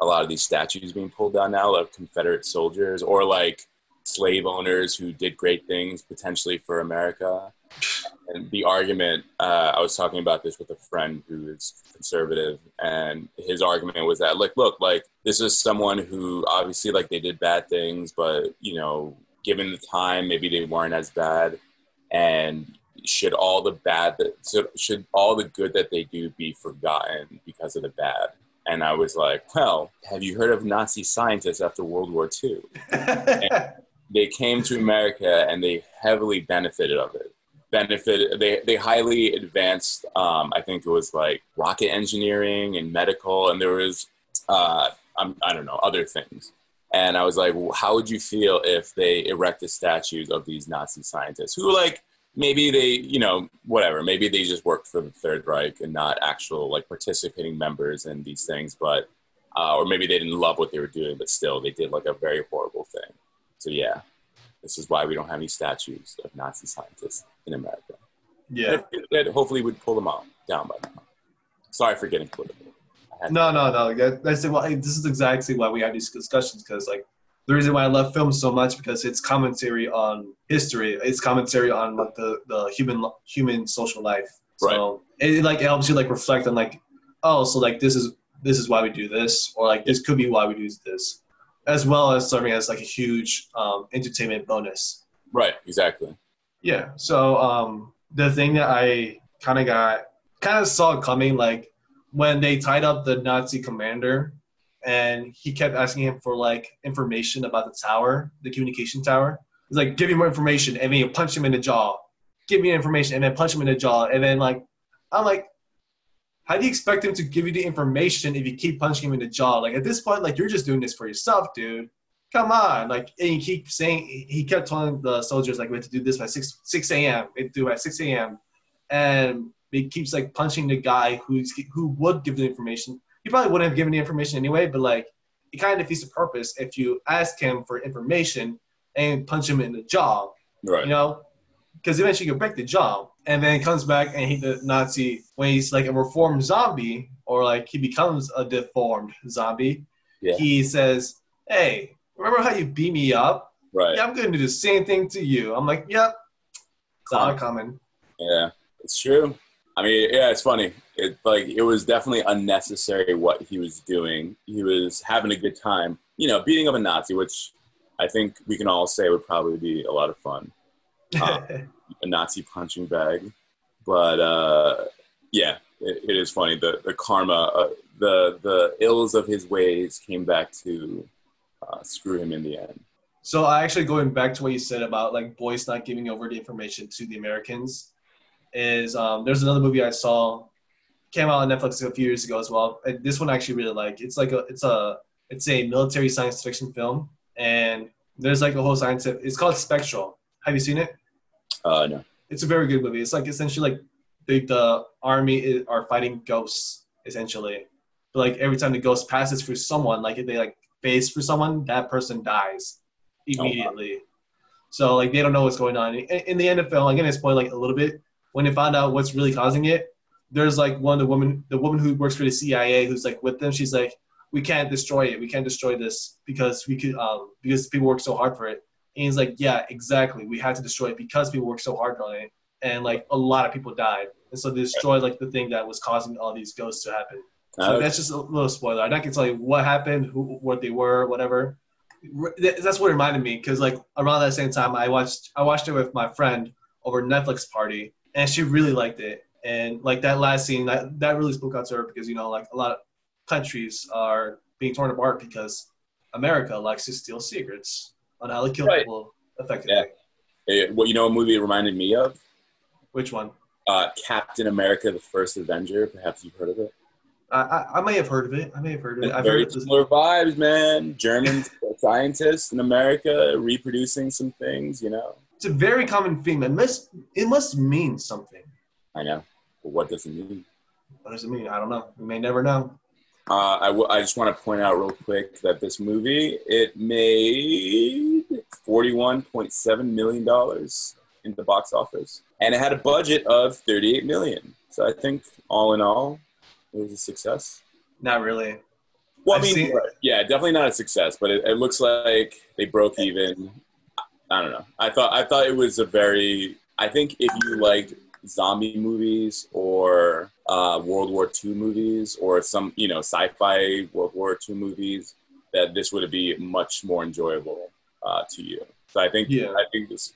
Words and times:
a 0.00 0.04
lot 0.04 0.22
of 0.22 0.28
these 0.28 0.42
statues 0.42 0.92
being 0.92 1.10
pulled 1.10 1.34
down 1.34 1.52
now 1.52 1.74
of 1.74 1.92
Confederate 1.92 2.44
soldiers 2.44 3.02
or 3.02 3.24
like 3.24 3.66
slave 4.04 4.46
owners 4.46 4.96
who 4.96 5.12
did 5.12 5.36
great 5.36 5.66
things 5.66 6.02
potentially 6.02 6.58
for 6.58 6.80
America. 6.80 7.52
And 8.28 8.50
the 8.50 8.64
argument, 8.64 9.24
uh, 9.40 9.72
I 9.76 9.80
was 9.80 9.96
talking 9.96 10.18
about 10.18 10.42
this 10.42 10.58
with 10.58 10.70
a 10.70 10.76
friend 10.76 11.22
who 11.28 11.48
is 11.48 11.74
conservative, 11.92 12.58
and 12.82 13.28
his 13.38 13.62
argument 13.62 14.06
was 14.06 14.18
that, 14.18 14.38
like, 14.38 14.52
look, 14.56 14.80
like, 14.80 15.04
this 15.24 15.40
is 15.40 15.58
someone 15.58 15.98
who 15.98 16.44
obviously, 16.48 16.90
like, 16.90 17.08
they 17.08 17.20
did 17.20 17.38
bad 17.38 17.68
things, 17.68 18.12
but, 18.12 18.54
you 18.60 18.74
know, 18.74 19.16
given 19.44 19.70
the 19.70 19.78
time, 19.78 20.28
maybe 20.28 20.48
they 20.48 20.64
weren't 20.64 20.94
as 20.94 21.10
bad. 21.10 21.58
And 22.10 22.76
should 23.04 23.32
all 23.32 23.62
the 23.62 23.72
bad 23.72 24.16
that 24.18 24.68
should 24.76 25.04
all 25.12 25.34
the 25.34 25.44
good 25.44 25.72
that 25.74 25.90
they 25.90 26.04
do 26.04 26.30
be 26.30 26.52
forgotten 26.52 27.40
because 27.44 27.76
of 27.76 27.82
the 27.82 27.88
bad? 27.90 28.28
And 28.66 28.84
I 28.84 28.92
was 28.92 29.16
like, 29.16 29.54
well, 29.54 29.90
have 30.08 30.22
you 30.22 30.36
heard 30.36 30.52
of 30.52 30.64
Nazi 30.64 31.02
scientists 31.02 31.60
after 31.60 31.82
World 31.82 32.12
War 32.12 32.30
II? 32.42 32.62
they 34.10 34.26
came 34.28 34.62
to 34.64 34.78
America 34.78 35.46
and 35.48 35.62
they 35.62 35.82
heavily 36.00 36.40
benefited 36.40 36.96
of 36.96 37.14
it. 37.14 37.34
Benefited, 37.70 38.38
they, 38.38 38.60
they 38.64 38.76
highly 38.76 39.34
advanced, 39.34 40.04
um, 40.14 40.52
I 40.54 40.60
think 40.60 40.84
it 40.84 40.90
was 40.90 41.14
like 41.14 41.42
rocket 41.56 41.88
engineering 41.88 42.76
and 42.76 42.92
medical, 42.92 43.50
and 43.50 43.60
there 43.60 43.72
was, 43.72 44.06
uh, 44.48 44.90
I'm, 45.16 45.36
I 45.42 45.54
don't 45.54 45.64
know, 45.64 45.80
other 45.82 46.04
things. 46.04 46.52
And 46.92 47.16
I 47.16 47.24
was 47.24 47.38
like, 47.38 47.54
well, 47.54 47.72
how 47.72 47.94
would 47.94 48.10
you 48.10 48.20
feel 48.20 48.60
if 48.64 48.94
they 48.94 49.26
erected 49.26 49.70
statues 49.70 50.28
of 50.28 50.44
these 50.44 50.68
Nazi 50.68 51.02
scientists 51.02 51.54
who, 51.54 51.74
like, 51.74 52.02
maybe 52.34 52.70
they, 52.70 52.86
you 52.86 53.18
know, 53.18 53.48
whatever, 53.64 54.02
maybe 54.02 54.28
they 54.28 54.42
just 54.42 54.64
worked 54.64 54.88
for 54.88 55.00
the 55.00 55.10
Third 55.10 55.46
Reich 55.46 55.80
and 55.80 55.92
not 55.92 56.18
actual, 56.22 56.70
like, 56.70 56.88
participating 56.88 57.58
members 57.58 58.06
in 58.06 58.22
these 58.22 58.44
things, 58.44 58.74
but, 58.74 59.08
uh, 59.56 59.76
or 59.76 59.84
maybe 59.84 60.06
they 60.06 60.18
didn't 60.18 60.38
love 60.38 60.58
what 60.58 60.72
they 60.72 60.78
were 60.78 60.86
doing, 60.86 61.16
but 61.16 61.28
still 61.28 61.60
they 61.60 61.70
did, 61.70 61.90
like, 61.90 62.06
a 62.06 62.14
very 62.14 62.42
horrible 62.50 62.86
thing. 62.90 63.12
So 63.58 63.70
yeah, 63.70 64.00
this 64.60 64.76
is 64.76 64.90
why 64.90 65.04
we 65.04 65.14
don't 65.14 65.28
have 65.28 65.36
any 65.36 65.46
statues 65.46 66.16
of 66.24 66.34
Nazi 66.34 66.66
scientists 66.66 67.24
in 67.46 67.54
America. 67.54 67.94
Yeah. 68.50 68.78
That 69.12 69.28
hopefully 69.28 69.62
would 69.62 69.80
pull 69.80 69.94
them 69.94 70.08
out 70.08 70.24
down 70.48 70.66
by 70.66 70.76
now. 70.82 71.02
Sorry 71.70 71.94
for 71.94 72.08
getting 72.08 72.28
political. 72.28 72.66
No, 73.30 73.52
no, 73.52 73.70
no. 73.70 73.94
That, 73.94 74.24
that's 74.24 74.44
well, 74.46 74.68
this 74.68 74.98
is 74.98 75.06
exactly 75.06 75.54
why 75.54 75.68
we 75.68 75.80
have 75.80 75.92
these 75.92 76.10
discussions 76.10 76.64
because 76.64 76.88
like 76.88 77.06
the 77.46 77.54
reason 77.54 77.72
why 77.72 77.84
I 77.84 77.86
love 77.86 78.14
film 78.14 78.32
so 78.32 78.52
much 78.52 78.76
because 78.76 79.04
it's 79.04 79.20
commentary 79.20 79.88
on 79.88 80.32
history. 80.48 80.98
It's 81.02 81.20
commentary 81.20 81.70
on 81.70 81.96
like 81.96 82.14
the, 82.14 82.40
the 82.46 82.72
human 82.76 83.04
human 83.24 83.66
social 83.66 84.02
life. 84.02 84.28
So 84.58 85.02
right. 85.20 85.28
it, 85.28 85.38
it 85.38 85.44
like 85.44 85.60
it 85.60 85.64
helps 85.64 85.88
you 85.88 85.94
like 85.94 86.08
reflect 86.08 86.46
on 86.46 86.54
like 86.54 86.80
oh 87.22 87.44
so 87.44 87.58
like 87.58 87.80
this 87.80 87.96
is 87.96 88.12
this 88.42 88.58
is 88.58 88.68
why 88.68 88.82
we 88.82 88.90
do 88.90 89.08
this 89.08 89.52
or 89.56 89.66
like 89.66 89.84
this 89.84 90.00
could 90.00 90.18
be 90.18 90.28
why 90.28 90.46
we 90.46 90.54
do 90.54 90.68
this 90.84 91.22
as 91.66 91.86
well 91.86 92.12
as 92.12 92.28
serving 92.28 92.52
as 92.52 92.68
like 92.68 92.80
a 92.80 92.84
huge 92.84 93.48
um, 93.54 93.86
entertainment 93.92 94.46
bonus. 94.46 95.04
Right. 95.32 95.54
Exactly. 95.66 96.16
Yeah. 96.60 96.90
So 96.96 97.36
um, 97.36 97.92
the 98.12 98.30
thing 98.30 98.54
that 98.54 98.68
I 98.68 99.20
kind 99.40 99.58
of 99.58 99.66
got 99.66 100.02
kind 100.40 100.58
of 100.58 100.66
saw 100.66 101.00
coming, 101.00 101.36
like 101.36 101.72
when 102.10 102.40
they 102.40 102.58
tied 102.58 102.84
up 102.84 103.04
the 103.04 103.16
Nazi 103.16 103.62
commander, 103.62 104.34
and 104.84 105.34
he 105.36 105.52
kept 105.52 105.74
asking 105.74 106.04
him 106.04 106.20
for 106.20 106.36
like 106.36 106.78
information 106.84 107.44
about 107.44 107.66
the 107.66 107.76
tower, 107.80 108.32
the 108.42 108.50
communication 108.50 109.02
tower. 109.02 109.38
He's 109.68 109.76
like, 109.76 109.96
"Give 109.96 110.08
me 110.08 110.14
more 110.14 110.26
information," 110.26 110.76
and 110.76 110.92
then 110.92 110.98
you 110.98 111.08
punch 111.08 111.36
him 111.36 111.44
in 111.44 111.52
the 111.52 111.58
jaw. 111.58 111.96
Give 112.48 112.60
me 112.60 112.72
information, 112.72 113.14
and 113.14 113.24
then 113.24 113.34
punch 113.34 113.54
him 113.54 113.60
in 113.60 113.68
the 113.68 113.76
jaw, 113.76 114.06
and 114.06 114.22
then 114.22 114.38
like, 114.38 114.64
I'm 115.12 115.24
like, 115.24 115.46
how 116.44 116.56
do 116.56 116.64
you 116.64 116.68
expect 116.68 117.04
him 117.04 117.14
to 117.14 117.22
give 117.22 117.46
you 117.46 117.52
the 117.52 117.62
information 117.62 118.34
if 118.34 118.46
you 118.46 118.56
keep 118.56 118.80
punching 118.80 119.08
him 119.08 119.14
in 119.14 119.20
the 119.20 119.28
jaw? 119.28 119.58
Like 119.58 119.74
at 119.74 119.84
this 119.84 120.00
point, 120.00 120.22
like 120.22 120.38
you're 120.38 120.48
just 120.48 120.66
doing 120.66 120.80
this 120.80 120.94
for 120.94 121.06
yourself, 121.06 121.48
dude. 121.54 121.88
Come 122.32 122.50
on, 122.50 122.88
like 122.88 123.10
and 123.20 123.30
you 123.30 123.40
keep 123.40 123.70
saying 123.70 124.06
he 124.06 124.44
kept 124.44 124.66
telling 124.66 125.00
the 125.02 125.22
soldiers 125.22 125.58
like 125.58 125.70
we 125.70 125.76
have 125.76 125.84
to 125.84 125.90
do 125.90 126.02
this 126.02 126.18
by 126.18 126.26
six 126.26 126.58
six 126.64 126.90
a.m. 126.90 127.28
We 127.36 127.42
have 127.42 127.52
to 127.52 127.60
do 127.60 127.68
it 127.68 127.78
six 127.78 128.00
a.m. 128.00 128.38
And 128.90 129.50
he 129.70 129.88
keeps 129.88 130.12
like 130.12 130.34
punching 130.34 130.66
the 130.66 130.76
guy 130.76 131.16
who's 131.16 131.52
who 131.72 131.88
would 131.98 132.24
give 132.24 132.36
the 132.36 132.46
information. 132.46 133.00
He 133.24 133.30
probably 133.30 133.52
wouldn't 133.52 133.68
have 133.68 133.76
given 133.76 133.92
the 133.92 133.98
information 133.98 134.38
anyway, 134.38 134.66
but 134.66 134.80
like 134.80 135.06
it 135.52 135.58
kind 135.58 135.80
of 135.80 135.86
defeats 135.86 136.04
the 136.04 136.10
purpose 136.10 136.54
if 136.58 136.76
you 136.76 137.00
ask 137.08 137.38
him 137.38 137.64
for 137.64 137.80
information 137.80 138.58
and 138.96 139.26
punch 139.26 139.48
him 139.48 139.60
in 139.60 139.72
the 139.72 139.82
jaw. 139.82 140.30
Right. 140.64 140.84
You 140.84 140.90
know, 140.90 141.22
because 141.76 142.00
eventually 142.00 142.26
you'll 142.26 142.38
break 142.38 142.56
the 142.56 142.64
jaw 142.64 143.08
and 143.26 143.42
then 143.42 143.62
comes 143.62 143.84
back 143.84 144.08
and 144.14 144.30
he 144.30 144.36
the 144.36 144.60
Nazi 144.62 145.22
when 145.36 145.50
he's 145.50 145.72
like 145.72 145.86
a 145.86 145.92
reformed 145.92 146.42
zombie 146.42 147.10
or 147.26 147.44
like 147.44 147.68
he 147.68 147.78
becomes 147.78 148.30
a 148.36 148.44
deformed 148.44 149.12
zombie. 149.28 149.84
Yeah. 150.20 150.36
He 150.36 150.62
says, 150.62 151.16
"Hey, 151.48 151.96
remember 152.16 152.42
how 152.42 152.54
you 152.54 152.64
beat 152.64 152.92
me 152.92 153.12
up? 153.12 153.54
Right. 153.72 153.96
Yeah, 153.96 154.04
I'm 154.04 154.14
going 154.14 154.30
to 154.30 154.38
do 154.38 154.44
the 154.44 154.50
same 154.50 154.84
thing 154.84 155.08
to 155.10 155.24
you." 155.24 155.54
I'm 155.54 155.66
like, 155.66 155.86
"Yep, 155.88 156.14
it's 157.02 157.12
all 157.12 157.34
coming." 157.34 157.78
Yeah, 158.18 158.50
it's 158.80 159.00
true. 159.00 159.34
I 159.76 159.82
mean, 159.82 160.10
yeah, 160.12 160.30
it's 160.30 160.42
funny. 160.42 160.72
It 160.96 161.18
like 161.24 161.46
it 161.46 161.62
was 161.62 161.84
definitely 161.84 162.22
unnecessary 162.26 163.14
what 163.14 163.42
he 163.42 163.58
was 163.58 163.80
doing. 163.80 164.36
He 164.46 164.62
was 164.62 165.02
having 165.02 165.32
a 165.32 165.36
good 165.36 165.56
time, 165.56 165.98
you 166.16 166.28
know, 166.28 166.42
beating 166.42 166.68
up 166.68 166.74
a 166.74 166.78
Nazi, 166.78 167.14
which 167.14 167.52
I 167.98 168.06
think 168.06 168.36
we 168.46 168.58
can 168.58 168.68
all 168.68 168.86
say 168.86 169.08
would 169.08 169.26
probably 169.26 169.56
be 169.56 169.84
a 169.84 169.92
lot 169.92 170.10
of 170.10 170.16
fun. 170.18 170.52
Um, 171.20 171.44
a 172.02 172.06
Nazi 172.06 172.42
punching 172.42 172.86
bag. 172.86 173.32
But 173.86 174.20
uh, 174.20 174.84
yeah, 175.30 175.56
it, 175.80 176.10
it 176.10 176.16
is 176.16 176.30
funny. 176.30 176.56
The 176.58 176.80
the 176.84 176.94
karma, 176.94 177.50
uh, 177.54 177.68
the 177.98 178.38
the 178.42 178.76
ills 178.80 179.14
of 179.14 179.26
his 179.26 179.48
ways 179.48 180.00
came 180.04 180.24
back 180.24 180.52
to 180.64 181.08
uh, 181.66 181.82
screw 181.82 182.18
him 182.18 182.32
in 182.32 182.42
the 182.42 182.58
end. 182.58 182.80
So 183.22 183.44
I 183.44 183.62
actually 183.62 183.84
going 183.84 184.10
back 184.10 184.34
to 184.34 184.42
what 184.42 184.52
you 184.52 184.58
said 184.58 184.82
about 184.82 185.12
like 185.12 185.36
Boyce 185.36 185.68
not 185.68 185.84
giving 185.84 186.10
over 186.10 186.28
the 186.28 186.36
information 186.36 186.88
to 186.88 187.06
the 187.06 187.16
Americans 187.16 187.91
is 188.52 188.94
um, 188.96 189.24
there's 189.24 189.42
another 189.42 189.60
movie 189.60 189.82
I 189.82 189.90
saw 189.90 190.44
came 191.12 191.28
out 191.28 191.42
on 191.42 191.48
Netflix 191.48 191.86
a 191.86 191.90
few 191.90 192.06
years 192.06 192.24
ago 192.24 192.38
as 192.38 192.50
well. 192.50 192.80
And 192.86 193.04
this 193.04 193.20
one 193.20 193.28
I 193.28 193.34
actually 193.34 193.56
really 193.56 193.74
like. 193.74 194.00
It's 194.00 194.16
like 194.16 194.32
a 194.32 194.38
it's 194.48 194.64
a 194.64 194.98
it's 195.30 195.48
a 195.48 195.66
military 195.68 196.08
science 196.08 196.42
fiction 196.42 196.72
film 196.72 197.08
and 197.36 197.88
there's 198.18 198.42
like 198.42 198.54
a 198.54 198.62
whole 198.62 198.76
science. 198.76 199.06
It's 199.06 199.36
called 199.36 199.56
Spectral. 199.56 200.18
Have 200.44 200.54
you 200.54 200.60
seen 200.60 200.78
it? 200.78 200.94
Uh, 201.64 201.86
no. 201.86 202.04
It's 202.30 202.42
a 202.42 202.46
very 202.46 202.66
good 202.66 202.82
movie. 202.82 203.00
It's 203.00 203.12
like 203.12 203.28
essentially 203.28 203.70
like 203.70 203.80
the, 204.26 204.40
the 204.46 204.84
army 205.02 205.38
is, 205.38 205.64
are 205.68 205.86
fighting 205.86 206.22
ghosts 206.26 206.86
essentially. 207.06 207.66
But 208.12 208.20
like 208.20 208.36
every 208.38 208.56
time 208.56 208.72
the 208.72 208.78
ghost 208.78 209.08
passes 209.08 209.42
through 209.42 209.56
someone, 209.56 210.02
like 210.02 210.18
if 210.18 210.26
they 210.26 210.38
like 210.38 210.56
face 210.82 211.10
for 211.10 211.22
someone, 211.22 211.64
that 211.66 211.90
person 211.90 212.22
dies 212.22 212.80
immediately. 213.26 213.92
Oh, 213.92 213.96
wow. 213.96 214.02
So 214.70 214.96
like 214.96 215.12
they 215.12 215.22
don't 215.22 215.32
know 215.32 215.44
what's 215.44 215.58
going 215.58 215.76
on. 215.76 215.94
In, 215.94 216.04
in 216.04 216.38
the 216.38 216.48
end 216.48 216.58
of 216.58 216.66
the 216.66 216.70
film, 216.70 216.86
I'm 216.86 216.96
gonna 216.96 217.12
spoil 217.12 217.34
like 217.34 217.52
a 217.52 217.56
little 217.56 217.76
bit. 217.76 218.02
When 218.32 218.44
they 218.44 218.52
find 218.52 218.74
out 218.74 218.92
what's 218.92 219.14
really 219.14 219.32
causing 219.32 219.66
it, 219.66 219.88
there's 220.30 220.56
like 220.58 220.78
one 220.78 220.98
the 220.98 221.06
woman 221.06 221.44
the 221.48 221.58
woman 221.58 221.78
who 221.78 221.94
works 221.94 222.16
for 222.16 222.24
the 222.24 222.30
CIA 222.30 222.86
who's 222.86 223.04
like 223.04 223.22
with 223.22 223.38
them. 223.38 223.52
She's 223.52 223.72
like, 223.72 223.94
we 224.32 224.40
can't 224.40 224.70
destroy 224.70 225.06
it. 225.06 225.20
We 225.20 225.28
can't 225.28 225.44
destroy 225.44 225.76
this 225.76 226.18
because 226.24 226.66
we 226.66 226.76
could 226.76 226.96
um 226.96 227.30
because 227.42 227.68
people 227.68 227.86
work 227.86 228.00
so 228.00 228.16
hard 228.16 228.36
for 228.36 228.46
it. 228.48 228.62
And 228.96 229.04
he's 229.04 229.16
like, 229.16 229.34
yeah, 229.38 229.64
exactly. 229.70 230.26
We 230.26 230.38
had 230.38 230.54
to 230.56 230.62
destroy 230.62 230.88
it 230.88 230.96
because 230.96 231.30
people 231.30 231.46
worked 231.46 231.62
so 231.62 231.76
hard 231.76 231.98
on 232.00 232.14
it, 232.16 232.30
and 232.62 232.82
like 232.82 233.06
a 233.10 233.16
lot 233.16 233.46
of 233.46 233.52
people 233.52 233.74
died, 233.74 234.08
and 234.30 234.40
so 234.40 234.50
they 234.50 234.62
destroyed 234.62 235.02
like 235.02 235.18
the 235.18 235.30
thing 235.30 235.50
that 235.50 235.66
was 235.66 235.78
causing 235.80 236.16
all 236.18 236.34
these 236.34 236.54
ghosts 236.54 236.84
to 236.84 236.92
happen. 236.92 237.22
So 237.60 237.78
that's 237.78 237.96
just 237.96 238.10
a 238.10 238.16
little 238.16 238.48
spoiler. 238.48 238.82
I'm 238.82 238.90
not 238.90 239.02
gonna 239.02 239.14
tell 239.14 239.26
you 239.26 239.36
what 239.36 239.64
happened, 239.64 240.06
who, 240.06 240.38
what 240.40 240.62
they 240.62 240.70
were, 240.70 241.06
whatever. 241.06 241.58
That's 242.38 242.80
what 242.80 242.90
reminded 242.90 243.22
me 243.22 243.36
because 243.36 243.60
like 243.60 243.76
around 243.98 244.20
that 244.20 244.32
same 244.32 244.50
time, 244.50 244.74
I 244.74 244.88
watched 244.88 245.30
I 245.36 245.42
watched 245.42 245.68
it 245.68 245.72
with 245.72 245.92
my 245.92 246.08
friend 246.14 246.52
over 246.84 247.02
Netflix 247.02 247.48
party, 247.50 247.92
and 248.14 248.28
she 248.28 248.42
really 248.42 248.72
liked 248.72 249.00
it. 249.00 249.24
And 249.44 249.82
like 249.82 250.02
that 250.02 250.18
last 250.18 250.46
scene, 250.46 250.66
that 250.66 250.98
that 251.00 251.16
really 251.16 251.32
spoke 251.32 251.54
out 251.54 251.66
to 251.66 251.76
her 251.76 251.82
because 251.82 252.08
you 252.08 252.14
know 252.14 252.30
like 252.30 252.46
a 252.52 252.56
lot 252.56 252.70
of 252.70 252.78
countries 253.26 253.88
are 253.92 254.38
being 254.58 254.74
torn 254.74 254.90
apart 254.90 255.20
because 255.20 255.66
America 256.14 256.56
likes 256.56 256.84
to 256.84 256.92
steal 256.92 257.20
secrets 257.20 257.94
on 258.20 258.30
how 258.30 258.46
to 258.46 258.52
kill 258.52 258.66
right. 258.66 258.80
people 258.80 259.14
effectively. 259.38 259.74
Yeah. 260.46 260.70
What 260.70 260.88
you 260.88 260.94
know, 260.94 261.06
a 261.06 261.10
movie 261.10 261.34
it 261.34 261.40
reminded 261.40 261.76
me 261.76 261.94
of? 261.94 262.18
Which 262.92 263.12
one? 263.12 263.30
Uh, 263.66 263.88
Captain 264.06 264.46
America: 264.46 264.90
The 264.90 264.98
First 264.98 265.36
Avenger. 265.36 265.86
Perhaps 265.86 266.24
you've 266.24 266.34
heard 266.34 266.50
of 266.50 266.58
it. 266.58 266.74
I, 267.30 267.40
I, 267.40 267.78
I 267.78 267.80
may 267.80 267.94
have 267.94 268.08
heard 268.08 268.26
of 268.26 268.34
it. 268.34 268.52
I 268.54 268.60
may 268.60 268.72
have 268.72 268.82
heard 268.82 268.98
of 268.98 269.04
it. 269.04 269.12
I've 269.12 269.24
Very 269.24 269.44
heard 269.44 269.52
similar 269.52 269.84
vibes, 269.84 270.36
man. 270.36 270.96
German 270.96 271.44
scientists 271.78 272.52
in 272.52 272.60
America 272.60 273.34
reproducing 273.38 274.10
some 274.10 274.32
things. 274.32 274.82
You 274.82 274.90
know, 274.90 275.16
it's 275.42 275.50
a 275.50 275.52
very 275.52 275.84
common 275.86 276.22
theme. 276.22 276.44
It 276.44 276.52
must 276.52 276.90
it 277.16 277.26
must 277.26 277.58
mean 277.58 277.98
something. 277.98 278.44
I 278.94 279.02
know. 279.02 279.24
But 279.64 279.72
what 279.72 279.88
does 279.88 280.06
it 280.06 280.14
mean? 280.14 280.44
What 281.02 281.10
does 281.10 281.24
it 281.24 281.30
mean? 281.30 281.48
I 281.48 281.58
don't 281.58 281.68
know. 281.68 281.86
We 281.98 282.06
may 282.06 282.20
never 282.20 282.44
know. 282.44 282.70
Uh, 283.28 283.58
I, 283.60 283.66
w- 283.66 283.88
I 283.88 284.00
just 284.00 284.16
want 284.16 284.36
to 284.36 284.40
point 284.40 284.60
out 284.60 284.74
real 284.78 284.92
quick 284.92 285.40
that 285.40 285.58
this 285.60 285.80
movie 285.80 286.38
it 286.46 286.76
made 286.76 288.22
forty 288.64 288.92
one 288.92 289.22
point 289.22 289.52
seven 289.52 289.92
million 289.96 290.24
dollars 290.24 290.94
in 291.24 291.34
the 291.34 291.42
box 291.42 291.72
office, 291.72 292.22
and 292.40 292.54
it 292.54 292.60
had 292.60 292.72
a 292.72 292.76
budget 292.76 293.26
of 293.26 293.56
thirty 293.56 293.96
eight 293.96 294.04
million. 294.06 294.54
So 294.70 294.86
I 294.88 294.92
think 294.92 295.24
all 295.48 295.74
in 295.74 295.80
all, 295.80 296.20
it 296.72 296.78
was 296.82 296.92
a 296.92 296.96
success. 296.96 297.62
Not 298.00 298.20
really. 298.20 298.58
Well, 299.24 299.36
I 299.36 299.38
I've 299.38 299.42
mean, 299.44 299.54
seen- 299.54 299.78
yeah, 300.02 300.22
definitely 300.22 300.52
not 300.52 300.68
a 300.68 300.72
success, 300.72 301.16
but 301.20 301.30
it, 301.32 301.44
it 301.44 301.56
looks 301.56 301.80
like 301.80 302.34
they 302.56 302.64
broke 302.66 302.96
even. 303.00 303.50
I 304.32 304.40
don't 304.40 304.50
know. 304.50 304.64
I 304.78 304.88
thought 304.88 305.12
I 305.12 305.24
thought 305.24 305.46
it 305.46 305.54
was 305.54 305.78
a 305.78 305.84
very. 305.84 306.56
I 306.78 306.88
think 306.88 307.16
if 307.18 307.30
you 307.44 307.56
liked 307.56 307.92
zombie 308.26 308.76
movies 308.78 309.46
or 309.52 310.30
uh, 310.48 310.80
World 310.82 311.10
War 311.10 311.30
II 311.44 311.52
movies 311.52 312.16
or 312.16 312.40
some 312.40 312.72
you 312.76 312.88
know 312.88 313.00
sci-fi 313.00 313.88
World 313.92 314.14
War 314.14 314.38
II 314.48 314.54
movies, 314.54 315.14
that 315.52 315.74
this 315.74 315.92
would 315.92 316.10
be 316.10 316.34
much 316.36 316.82
more 316.82 317.04
enjoyable 317.04 317.70
uh, 318.02 318.22
to 318.30 318.42
you. 318.42 318.64
So 318.88 319.00
I 319.00 319.10
think 319.10 319.28
Yeah. 319.28 319.50
I 319.50 319.64
think 319.70 319.90
this 319.90 320.14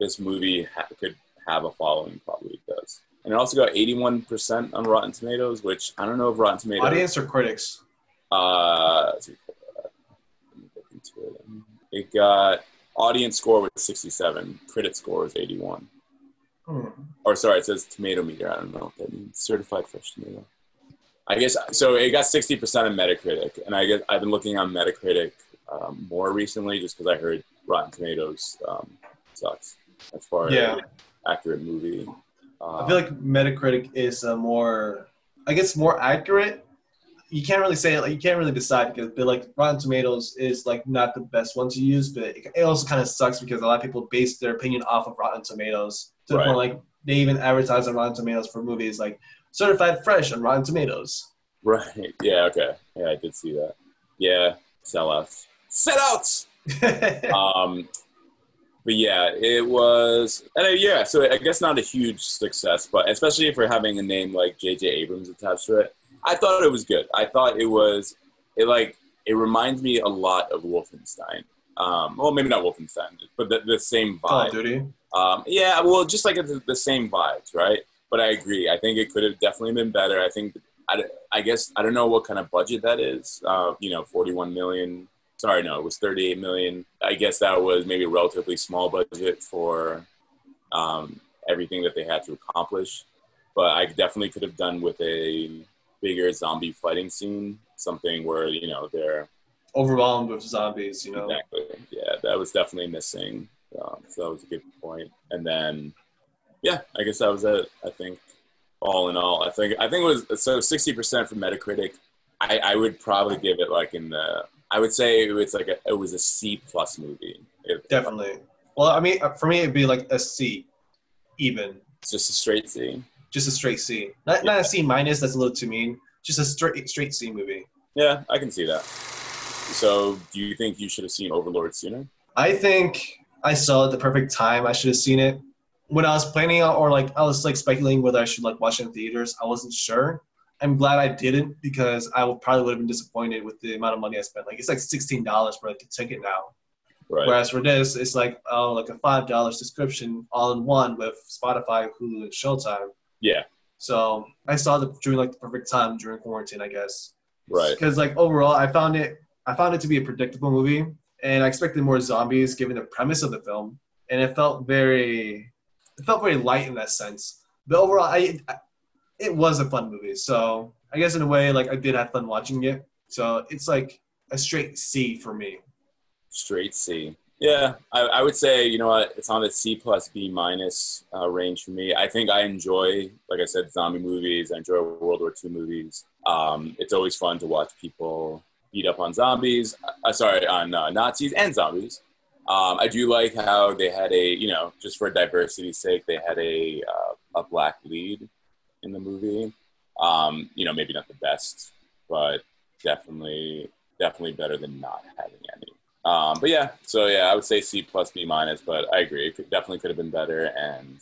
this 0.00 0.18
movie 0.18 0.64
ha- 0.74 0.88
could 0.98 1.14
have 1.46 1.64
a 1.64 1.70
following. 1.70 2.20
Probably 2.24 2.58
does. 2.68 3.00
And 3.24 3.32
it 3.32 3.36
also 3.36 3.56
got 3.56 3.72
81% 3.72 4.74
on 4.74 4.84
Rotten 4.84 5.12
Tomatoes, 5.12 5.64
which 5.64 5.92
I 5.96 6.04
don't 6.04 6.18
know 6.18 6.28
if 6.28 6.38
Rotten 6.38 6.58
Tomatoes. 6.58 6.84
Audience 6.84 7.16
or 7.16 7.24
critics? 7.24 7.80
Uh, 8.30 9.12
let's 9.14 9.26
see, 9.26 9.36
let 9.48 10.56
me 10.58 10.64
look 10.76 10.84
into 10.92 11.30
it. 11.30 11.98
It 11.98 12.12
got 12.12 12.64
audience 12.96 13.36
score 13.38 13.60
was 13.62 13.70
67, 13.76 14.60
critic 14.68 14.94
score 14.96 15.20
was 15.24 15.34
81. 15.36 15.86
Hmm. 16.66 16.86
Or 17.24 17.36
sorry, 17.36 17.58
it 17.58 17.66
says 17.66 17.84
tomato 17.84 18.22
meter. 18.22 18.50
I 18.50 18.56
don't 18.56 18.72
know 18.72 18.88
if 18.88 18.96
that 18.96 19.12
means 19.12 19.38
certified 19.38 19.86
fresh 19.86 20.12
tomato. 20.12 20.44
I 21.26 21.38
guess 21.38 21.56
so. 21.72 21.94
It 21.94 22.10
got 22.10 22.24
60% 22.24 22.84
on 22.84 22.94
Metacritic, 22.96 23.58
and 23.66 23.74
I 23.74 23.86
guess 23.86 24.02
I've 24.08 24.20
been 24.20 24.30
looking 24.30 24.58
on 24.58 24.72
Metacritic 24.72 25.32
um, 25.72 26.06
more 26.10 26.32
recently 26.32 26.80
just 26.80 26.98
because 26.98 27.10
I 27.10 27.18
heard 27.20 27.42
Rotten 27.66 27.90
Tomatoes 27.90 28.58
um, 28.68 28.90
sucks 29.32 29.76
as 30.14 30.26
far 30.26 30.50
Yeah. 30.50 30.76
as 30.76 30.80
accurate 31.26 31.62
movie. 31.62 32.06
Uh, 32.60 32.76
I 32.84 32.86
feel 32.86 32.96
like 32.96 33.08
Metacritic 33.20 33.90
is 33.94 34.24
a 34.24 34.36
more, 34.36 35.06
I 35.46 35.54
guess, 35.54 35.76
more 35.76 36.00
accurate. 36.00 36.64
You 37.30 37.42
can't 37.42 37.60
really 37.60 37.76
say 37.76 37.94
it. 37.94 38.00
Like 38.00 38.12
you 38.12 38.18
can't 38.18 38.38
really 38.38 38.52
decide 38.52 38.94
because, 38.94 39.10
but 39.16 39.26
like 39.26 39.48
Rotten 39.56 39.80
Tomatoes 39.80 40.36
is 40.38 40.66
like 40.66 40.86
not 40.86 41.14
the 41.14 41.20
best 41.20 41.56
one 41.56 41.68
to 41.70 41.80
use, 41.80 42.10
but 42.10 42.24
it, 42.24 42.46
it 42.54 42.62
also 42.62 42.86
kind 42.86 43.00
of 43.00 43.08
sucks 43.08 43.40
because 43.40 43.60
a 43.60 43.66
lot 43.66 43.76
of 43.76 43.82
people 43.82 44.08
base 44.10 44.38
their 44.38 44.54
opinion 44.54 44.82
off 44.82 45.06
of 45.06 45.16
Rotten 45.18 45.42
Tomatoes. 45.42 46.12
To 46.28 46.34
the 46.34 46.44
point 46.44 46.56
like 46.56 46.80
they 47.04 47.14
even 47.14 47.38
advertise 47.38 47.88
on 47.88 47.94
Rotten 47.94 48.14
Tomatoes 48.14 48.48
for 48.48 48.62
movies 48.62 48.98
like 48.98 49.18
certified 49.52 50.04
fresh 50.04 50.32
on 50.32 50.42
Rotten 50.42 50.64
Tomatoes. 50.64 51.32
right. 51.62 52.14
Yeah. 52.22 52.44
Okay. 52.44 52.70
Yeah, 52.96 53.10
I 53.10 53.16
did 53.16 53.34
see 53.34 53.52
that. 53.52 53.74
Yeah. 54.18 54.54
Sellouts. 54.84 55.46
Sellouts. 55.70 56.46
um, 57.32 57.88
but 58.84 58.94
yeah, 58.94 59.30
it 59.34 59.66
was, 59.66 60.44
and 60.56 60.66
uh, 60.66 60.70
yeah, 60.70 61.04
so 61.04 61.30
I 61.30 61.38
guess 61.38 61.62
not 61.62 61.78
a 61.78 61.82
huge 61.82 62.22
success, 62.22 62.86
but 62.86 63.08
especially 63.08 63.52
for 63.54 63.66
having 63.66 63.98
a 63.98 64.02
name 64.02 64.34
like 64.34 64.58
J.J. 64.58 64.86
Abrams 64.86 65.30
attached 65.30 65.66
to 65.66 65.78
it, 65.78 65.96
I 66.24 66.34
thought 66.34 66.62
it 66.62 66.72
was 66.72 66.84
good. 66.84 67.06
I 67.14 67.26
thought 67.26 67.60
it 67.60 67.66
was, 67.66 68.16
it 68.56 68.66
like, 68.66 68.96
it 69.26 69.34
reminds 69.34 69.82
me 69.82 70.00
a 70.00 70.08
lot 70.08 70.50
of 70.52 70.62
Wolfenstein. 70.62 71.44
Um, 71.76 72.16
well, 72.16 72.32
maybe 72.32 72.48
not 72.48 72.62
Wolfenstein, 72.62 73.18
but 73.36 73.48
the, 73.48 73.60
the 73.66 73.78
same 73.78 74.20
Call 74.20 74.44
vibe. 74.44 74.46
of 74.46 74.52
Duty. 74.52 74.82
Um, 75.12 75.44
yeah, 75.46 75.80
well, 75.80 76.04
just 76.04 76.24
like 76.24 76.36
the, 76.36 76.62
the 76.66 76.76
same 76.76 77.08
vibes, 77.08 77.54
right? 77.54 77.80
But 78.10 78.20
I 78.20 78.30
agree. 78.30 78.68
I 78.68 78.78
think 78.78 78.98
it 78.98 79.12
could 79.12 79.24
have 79.24 79.38
definitely 79.38 79.74
been 79.74 79.90
better. 79.90 80.20
I 80.20 80.28
think, 80.28 80.56
I, 80.88 81.04
I 81.32 81.40
guess, 81.40 81.72
I 81.76 81.82
don't 81.82 81.94
know 81.94 82.06
what 82.06 82.24
kind 82.24 82.38
of 82.38 82.50
budget 82.50 82.82
that 82.82 83.00
is. 83.00 83.42
Uh, 83.44 83.74
you 83.80 83.90
know, 83.90 84.04
41 84.04 84.52
million. 84.54 85.08
Sorry, 85.36 85.62
no, 85.62 85.78
it 85.78 85.84
was 85.84 85.98
38 85.98 86.38
million. 86.38 86.84
I 87.02 87.14
guess 87.14 87.38
that 87.38 87.60
was 87.60 87.86
maybe 87.86 88.04
a 88.04 88.08
relatively 88.08 88.56
small 88.56 88.88
budget 88.88 89.42
for 89.42 90.06
um, 90.72 91.20
everything 91.48 91.82
that 91.82 91.94
they 91.94 92.04
had 92.04 92.22
to 92.24 92.32
accomplish. 92.32 93.04
But 93.54 93.72
I 93.72 93.86
definitely 93.86 94.30
could 94.30 94.42
have 94.42 94.56
done 94.56 94.80
with 94.80 95.00
a 95.00 95.64
bigger 96.04 96.30
zombie 96.32 96.72
fighting 96.82 97.10
scene, 97.16 97.58
something 97.76 98.18
where, 98.28 98.46
you 98.46 98.68
know, 98.72 98.88
they're 98.94 99.28
Overwhelmed 99.76 100.30
with 100.30 100.42
zombies, 100.42 101.04
you 101.04 101.10
know. 101.10 101.28
Exactly. 101.28 101.86
Yeah, 101.90 102.12
that 102.22 102.38
was 102.38 102.52
definitely 102.52 102.90
missing. 102.92 103.48
Um, 103.80 103.98
so 104.06 104.22
that 104.22 104.30
was 104.30 104.42
a 104.44 104.46
good 104.46 104.62
point. 104.80 105.10
And 105.32 105.44
then, 105.44 105.92
yeah, 106.62 106.82
I 106.96 107.02
guess 107.02 107.18
that 107.18 107.32
was 107.32 107.42
it. 107.42 107.68
I 107.84 107.90
think 107.90 108.20
all 108.80 109.08
in 109.08 109.16
all, 109.16 109.42
I 109.42 109.50
think 109.50 109.74
I 109.80 109.88
think 109.90 110.02
it 110.04 110.30
was 110.30 110.42
so 110.42 110.60
sixty 110.60 110.92
percent 110.92 111.28
from 111.28 111.38
Metacritic. 111.38 111.94
I, 112.40 112.60
I 112.70 112.74
would 112.76 113.00
probably 113.00 113.36
give 113.36 113.58
it 113.58 113.68
like 113.68 113.94
in 113.94 114.10
the. 114.10 114.44
I 114.70 114.78
would 114.78 114.92
say 114.92 115.26
it 115.26 115.32
was 115.32 115.54
like 115.54 115.66
a, 115.66 115.76
it 115.86 115.98
was 115.98 116.12
a 116.12 116.20
C 116.20 116.62
plus 116.70 116.96
movie. 116.96 117.40
Definitely. 117.88 118.38
Well, 118.76 118.90
I 118.90 119.00
mean, 119.00 119.18
for 119.40 119.46
me, 119.46 119.58
it'd 119.60 119.74
be 119.74 119.86
like 119.86 120.06
a 120.12 120.20
C, 120.20 120.66
even. 121.38 121.80
It's 122.00 122.12
just 122.12 122.30
a 122.30 122.32
straight 122.32 122.68
C. 122.70 123.02
Just 123.34 123.48
a 123.48 123.50
straight 123.50 123.80
C. 123.80 124.12
Not, 124.28 124.44
not 124.44 124.60
a 124.60 124.64
C 124.64 124.80
minus. 124.80 125.18
That's 125.18 125.34
a 125.34 125.38
little 125.38 125.52
too 125.52 125.66
mean. 125.66 125.98
Just 126.22 126.38
a 126.38 126.44
straight 126.44 126.88
straight 126.88 127.12
C 127.12 127.32
movie. 127.32 127.66
Yeah, 127.96 128.22
I 128.30 128.38
can 128.38 128.52
see 128.52 128.64
that. 128.66 128.84
So, 128.84 130.20
do 130.32 130.38
you 130.38 130.54
think 130.54 130.78
you 130.78 130.88
should 130.88 131.02
have 131.02 131.10
seen 131.10 131.32
Overlord 131.32 131.74
sooner? 131.74 132.06
I 132.36 132.52
think 132.52 133.18
I 133.42 133.54
saw 133.54 133.82
it 133.82 133.86
at 133.86 133.90
the 133.90 133.98
perfect 133.98 134.32
time. 134.32 134.68
I 134.68 134.72
should 134.72 134.86
have 134.86 134.96
seen 134.96 135.18
it 135.18 135.40
when 135.88 136.04
I 136.04 136.10
was 136.10 136.30
planning 136.30 136.60
out, 136.60 136.76
or 136.76 136.92
like 136.92 137.08
I 137.16 137.22
was 137.24 137.44
like 137.44 137.56
speculating 137.56 138.02
whether 138.02 138.20
I 138.20 138.24
should 138.24 138.44
like 138.44 138.60
watch 138.60 138.78
it 138.78 138.84
in 138.84 138.92
theaters. 138.92 139.34
I 139.42 139.46
wasn't 139.46 139.72
sure. 139.72 140.22
I'm 140.60 140.76
glad 140.76 141.00
I 141.00 141.08
didn't 141.08 141.56
because 141.60 142.08
I 142.14 142.22
would 142.22 142.40
probably 142.40 142.62
would 142.62 142.70
have 142.70 142.78
been 142.78 142.86
disappointed 142.86 143.42
with 143.42 143.60
the 143.60 143.74
amount 143.74 143.94
of 143.94 144.00
money 144.00 144.16
I 144.16 144.20
spent. 144.20 144.46
Like 144.46 144.60
it's 144.60 144.68
like 144.68 144.78
sixteen 144.78 145.24
dollars 145.24 145.56
for 145.56 145.68
like 145.68 145.82
a 145.82 145.86
ticket 145.86 146.22
now. 146.22 146.54
Right. 147.10 147.26
Whereas 147.26 147.50
for 147.50 147.60
this, 147.60 147.96
it's 147.96 148.14
like 148.14 148.40
oh 148.48 148.74
like 148.74 148.90
a 148.90 148.98
five 148.98 149.26
dollar 149.26 149.50
subscription 149.50 150.24
all 150.30 150.52
in 150.52 150.64
one 150.64 150.96
with 150.96 151.16
Spotify, 151.28 151.88
Hulu, 152.00 152.22
and 152.22 152.30
Showtime. 152.30 152.90
Yeah. 153.20 153.42
So 153.78 154.26
I 154.48 154.56
saw 154.56 154.80
it 154.80 154.90
during 155.02 155.18
like 155.18 155.32
the 155.32 155.38
perfect 155.38 155.70
time 155.70 155.96
during 155.96 156.18
quarantine, 156.18 156.62
I 156.62 156.68
guess. 156.68 157.14
Right. 157.48 157.74
Because 157.74 157.98
like 157.98 158.16
overall, 158.16 158.52
I 158.54 158.66
found 158.66 158.96
it 158.96 159.20
I 159.46 159.54
found 159.54 159.74
it 159.74 159.80
to 159.82 159.88
be 159.88 159.98
a 159.98 160.02
predictable 160.02 160.50
movie, 160.50 160.86
and 161.22 161.44
I 161.44 161.46
expected 161.46 161.82
more 161.82 162.00
zombies 162.00 162.54
given 162.54 162.76
the 162.76 162.82
premise 162.82 163.22
of 163.22 163.30
the 163.30 163.40
film, 163.40 163.78
and 164.10 164.20
it 164.20 164.34
felt 164.34 164.66
very 164.66 165.52
it 165.98 166.04
felt 166.04 166.22
very 166.22 166.36
light 166.36 166.66
in 166.66 166.74
that 166.74 166.90
sense. 166.90 167.42
But 167.66 167.78
overall, 167.78 168.04
I, 168.04 168.38
I 168.48 168.56
it 169.18 169.34
was 169.34 169.60
a 169.60 169.68
fun 169.68 169.90
movie. 169.90 170.16
So 170.16 170.72
I 170.92 170.98
guess 170.98 171.14
in 171.14 171.22
a 171.22 171.26
way, 171.26 171.52
like 171.52 171.68
I 171.68 171.76
did 171.76 171.94
have 171.94 172.10
fun 172.10 172.26
watching 172.26 172.64
it. 172.64 172.86
So 173.08 173.44
it's 173.50 173.68
like 173.68 174.00
a 174.30 174.38
straight 174.38 174.78
C 174.78 175.16
for 175.16 175.34
me. 175.34 175.58
Straight 176.30 176.74
C. 176.74 177.16
Yeah, 177.40 177.74
I, 177.92 178.00
I 178.00 178.22
would 178.22 178.36
say 178.36 178.66
you 178.66 178.78
know 178.78 178.88
what 178.88 179.12
it's 179.16 179.28
on 179.28 179.42
the 179.42 179.50
C 179.50 179.76
plus 179.76 180.08
B 180.08 180.28
minus 180.28 181.04
uh, 181.14 181.28
range 181.28 181.64
for 181.64 181.72
me. 181.72 181.94
I 181.94 182.08
think 182.08 182.30
I 182.30 182.42
enjoy, 182.42 183.10
like 183.28 183.40
I 183.40 183.44
said, 183.44 183.72
zombie 183.72 183.98
movies. 183.98 184.52
I 184.52 184.58
enjoy 184.58 184.80
World 184.82 185.20
War 185.20 185.34
II 185.44 185.50
movies. 185.50 186.04
Um, 186.26 186.76
it's 186.78 186.92
always 186.92 187.16
fun 187.16 187.38
to 187.40 187.46
watch 187.46 187.72
people 187.80 188.42
beat 188.72 188.86
up 188.86 189.00
on 189.00 189.12
zombies. 189.12 189.76
Uh, 190.04 190.12
sorry, 190.12 190.46
on 190.46 190.72
uh, 190.74 190.90
Nazis 190.90 191.32
and 191.32 191.54
zombies. 191.54 192.00
Um, 192.46 192.78
I 192.78 192.88
do 192.88 193.10
like 193.10 193.34
how 193.34 193.74
they 193.74 193.90
had 193.90 194.12
a 194.12 194.34
you 194.34 194.48
know 194.48 194.72
just 194.80 194.98
for 194.98 195.10
diversity's 195.10 195.78
sake 195.78 196.04
they 196.06 196.20
had 196.26 196.38
a 196.38 196.82
uh, 196.86 197.40
a 197.40 197.42
black 197.42 197.76
lead 197.84 198.28
in 198.82 198.92
the 198.92 199.00
movie. 199.00 199.52
Um, 200.00 200.50
you 200.54 200.64
know, 200.64 200.72
maybe 200.72 200.92
not 200.92 201.08
the 201.08 201.14
best, 201.14 201.72
but 202.08 202.42
definitely 202.82 203.70
definitely 203.98 204.32
better 204.32 204.56
than 204.56 204.80
not 204.80 205.02
having 205.16 205.38
any. 205.56 205.72
Um, 206.04 206.38
but 206.40 206.50
yeah, 206.50 206.70
so 206.82 207.06
yeah, 207.06 207.30
I 207.30 207.34
would 207.34 207.44
say 207.44 207.60
C 207.60 207.82
plus 207.82 208.10
B 208.10 208.24
minus, 208.24 208.60
but 208.60 208.92
I 208.94 209.00
agree. 209.00 209.26
It 209.26 209.36
could, 209.36 209.48
definitely 209.50 209.78
could 209.78 209.90
have 209.90 209.96
been 209.96 210.10
better, 210.10 210.52
and 210.56 210.98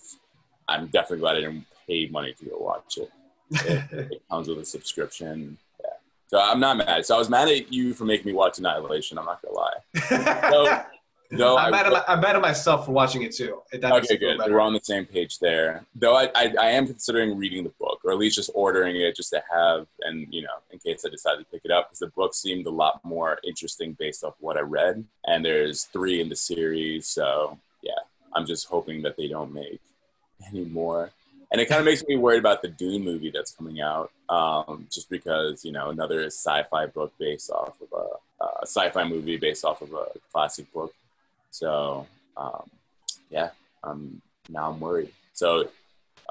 I'm 0.69 0.87
definitely 0.87 1.19
glad 1.19 1.37
I 1.37 1.41
didn't 1.41 1.67
pay 1.89 2.07
money 2.07 2.35
to 2.35 2.45
go 2.45 2.59
watch 2.59 2.99
it. 2.99 3.11
It, 3.51 4.11
it 4.13 4.23
comes 4.31 4.49
with 4.49 4.59
a 4.59 4.65
subscription. 4.65 5.59
Yeah. 5.81 5.91
So 6.29 6.41
I'm 6.41 6.61
not 6.61 6.77
mad. 6.77 7.05
So 7.05 7.17
I 7.17 7.19
was 7.19 7.29
mad 7.29 7.49
at 7.49 7.73
you 7.73 7.95
for 7.95 8.05
making 8.05 8.27
me 8.27 8.33
watch 8.33 8.59
Annihilation. 8.59 9.19
I'm 9.19 9.25
not 9.25 9.43
gonna 9.43 9.57
lie. 9.57 10.51
No, 10.51 10.85
no, 11.33 11.57
I'm, 11.57 11.67
I- 11.67 11.71
mad 11.71 11.93
at 11.93 12.05
I'm 12.09 12.21
mad 12.21 12.37
at 12.37 12.43
myself 12.43 12.87
for 12.87 12.93
watching 12.93 13.23
it 13.23 13.33
too. 13.33 13.63
That 13.73 13.93
Okay, 13.93 14.17
good. 14.17 14.39
We're 14.39 14.61
on 14.61 14.73
the 14.75 14.81
same 14.83 15.07
page 15.07 15.39
there. 15.39 15.85
Though 15.95 16.15
I, 16.15 16.31
I, 16.35 16.55
I 16.61 16.67
am 16.71 16.87
considering 16.87 17.37
reading 17.37 17.65
the 17.65 17.73
book, 17.81 18.01
or 18.05 18.13
at 18.13 18.19
least 18.19 18.37
just 18.37 18.51
ordering 18.55 18.97
it 18.97 19.17
just 19.17 19.31
to 19.31 19.43
have, 19.51 19.87
and 20.03 20.27
you 20.31 20.43
know, 20.43 20.57
in 20.71 20.79
case 20.79 21.05
I 21.07 21.09
decide 21.09 21.37
to 21.39 21.45
pick 21.45 21.63
it 21.65 21.71
up, 21.71 21.89
because 21.89 22.01
the 22.01 22.09
book 22.09 22.35
seemed 22.35 22.67
a 22.67 22.71
lot 22.71 23.01
more 23.05 23.39
interesting 23.45 23.95
based 23.95 24.25
off 24.25 24.35
what 24.41 24.57
I 24.57 24.61
read. 24.61 25.05
And 25.27 25.45
there's 25.45 25.85
three 25.85 26.21
in 26.21 26.29
the 26.29 26.37
series, 26.37 27.07
so 27.07 27.59
yeah, 27.83 27.93
I'm 28.35 28.47
just 28.47 28.67
hoping 28.69 29.03
that 29.03 29.17
they 29.17 29.29
don't 29.29 29.53
make 29.53 29.81
any 30.47 30.65
more. 30.65 31.11
And 31.51 31.61
it 31.61 31.69
kind 31.69 31.81
of 31.81 31.85
makes 31.85 32.03
me 32.05 32.17
worried 32.17 32.39
about 32.39 32.63
the 32.63 32.69
Dune 32.69 33.05
movie 33.05 33.31
that's 33.31 33.53
coming 33.53 33.81
out, 33.81 34.11
um, 34.29 34.87
just 34.91 35.09
because 35.11 35.65
you 35.65 35.73
know 35.73 35.91
another 35.91 36.25
sci-fi 36.27 36.87
book 36.87 37.13
based 37.19 37.51
off 37.51 37.77
of 37.81 37.89
a, 37.93 38.45
a 38.45 38.67
sci-fi 38.67 39.05
movie 39.05 39.37
based 39.37 39.65
off 39.65 39.83
of 39.83 39.93
a 39.93 40.07
classic 40.33 40.71
book. 40.73 40.95
So 41.53 42.07
um, 42.37 42.69
yeah, 43.31 43.51
um, 43.85 44.21
now 44.49 44.71
I'm 44.71 44.81
worried. 44.81 45.13
So 45.33 45.69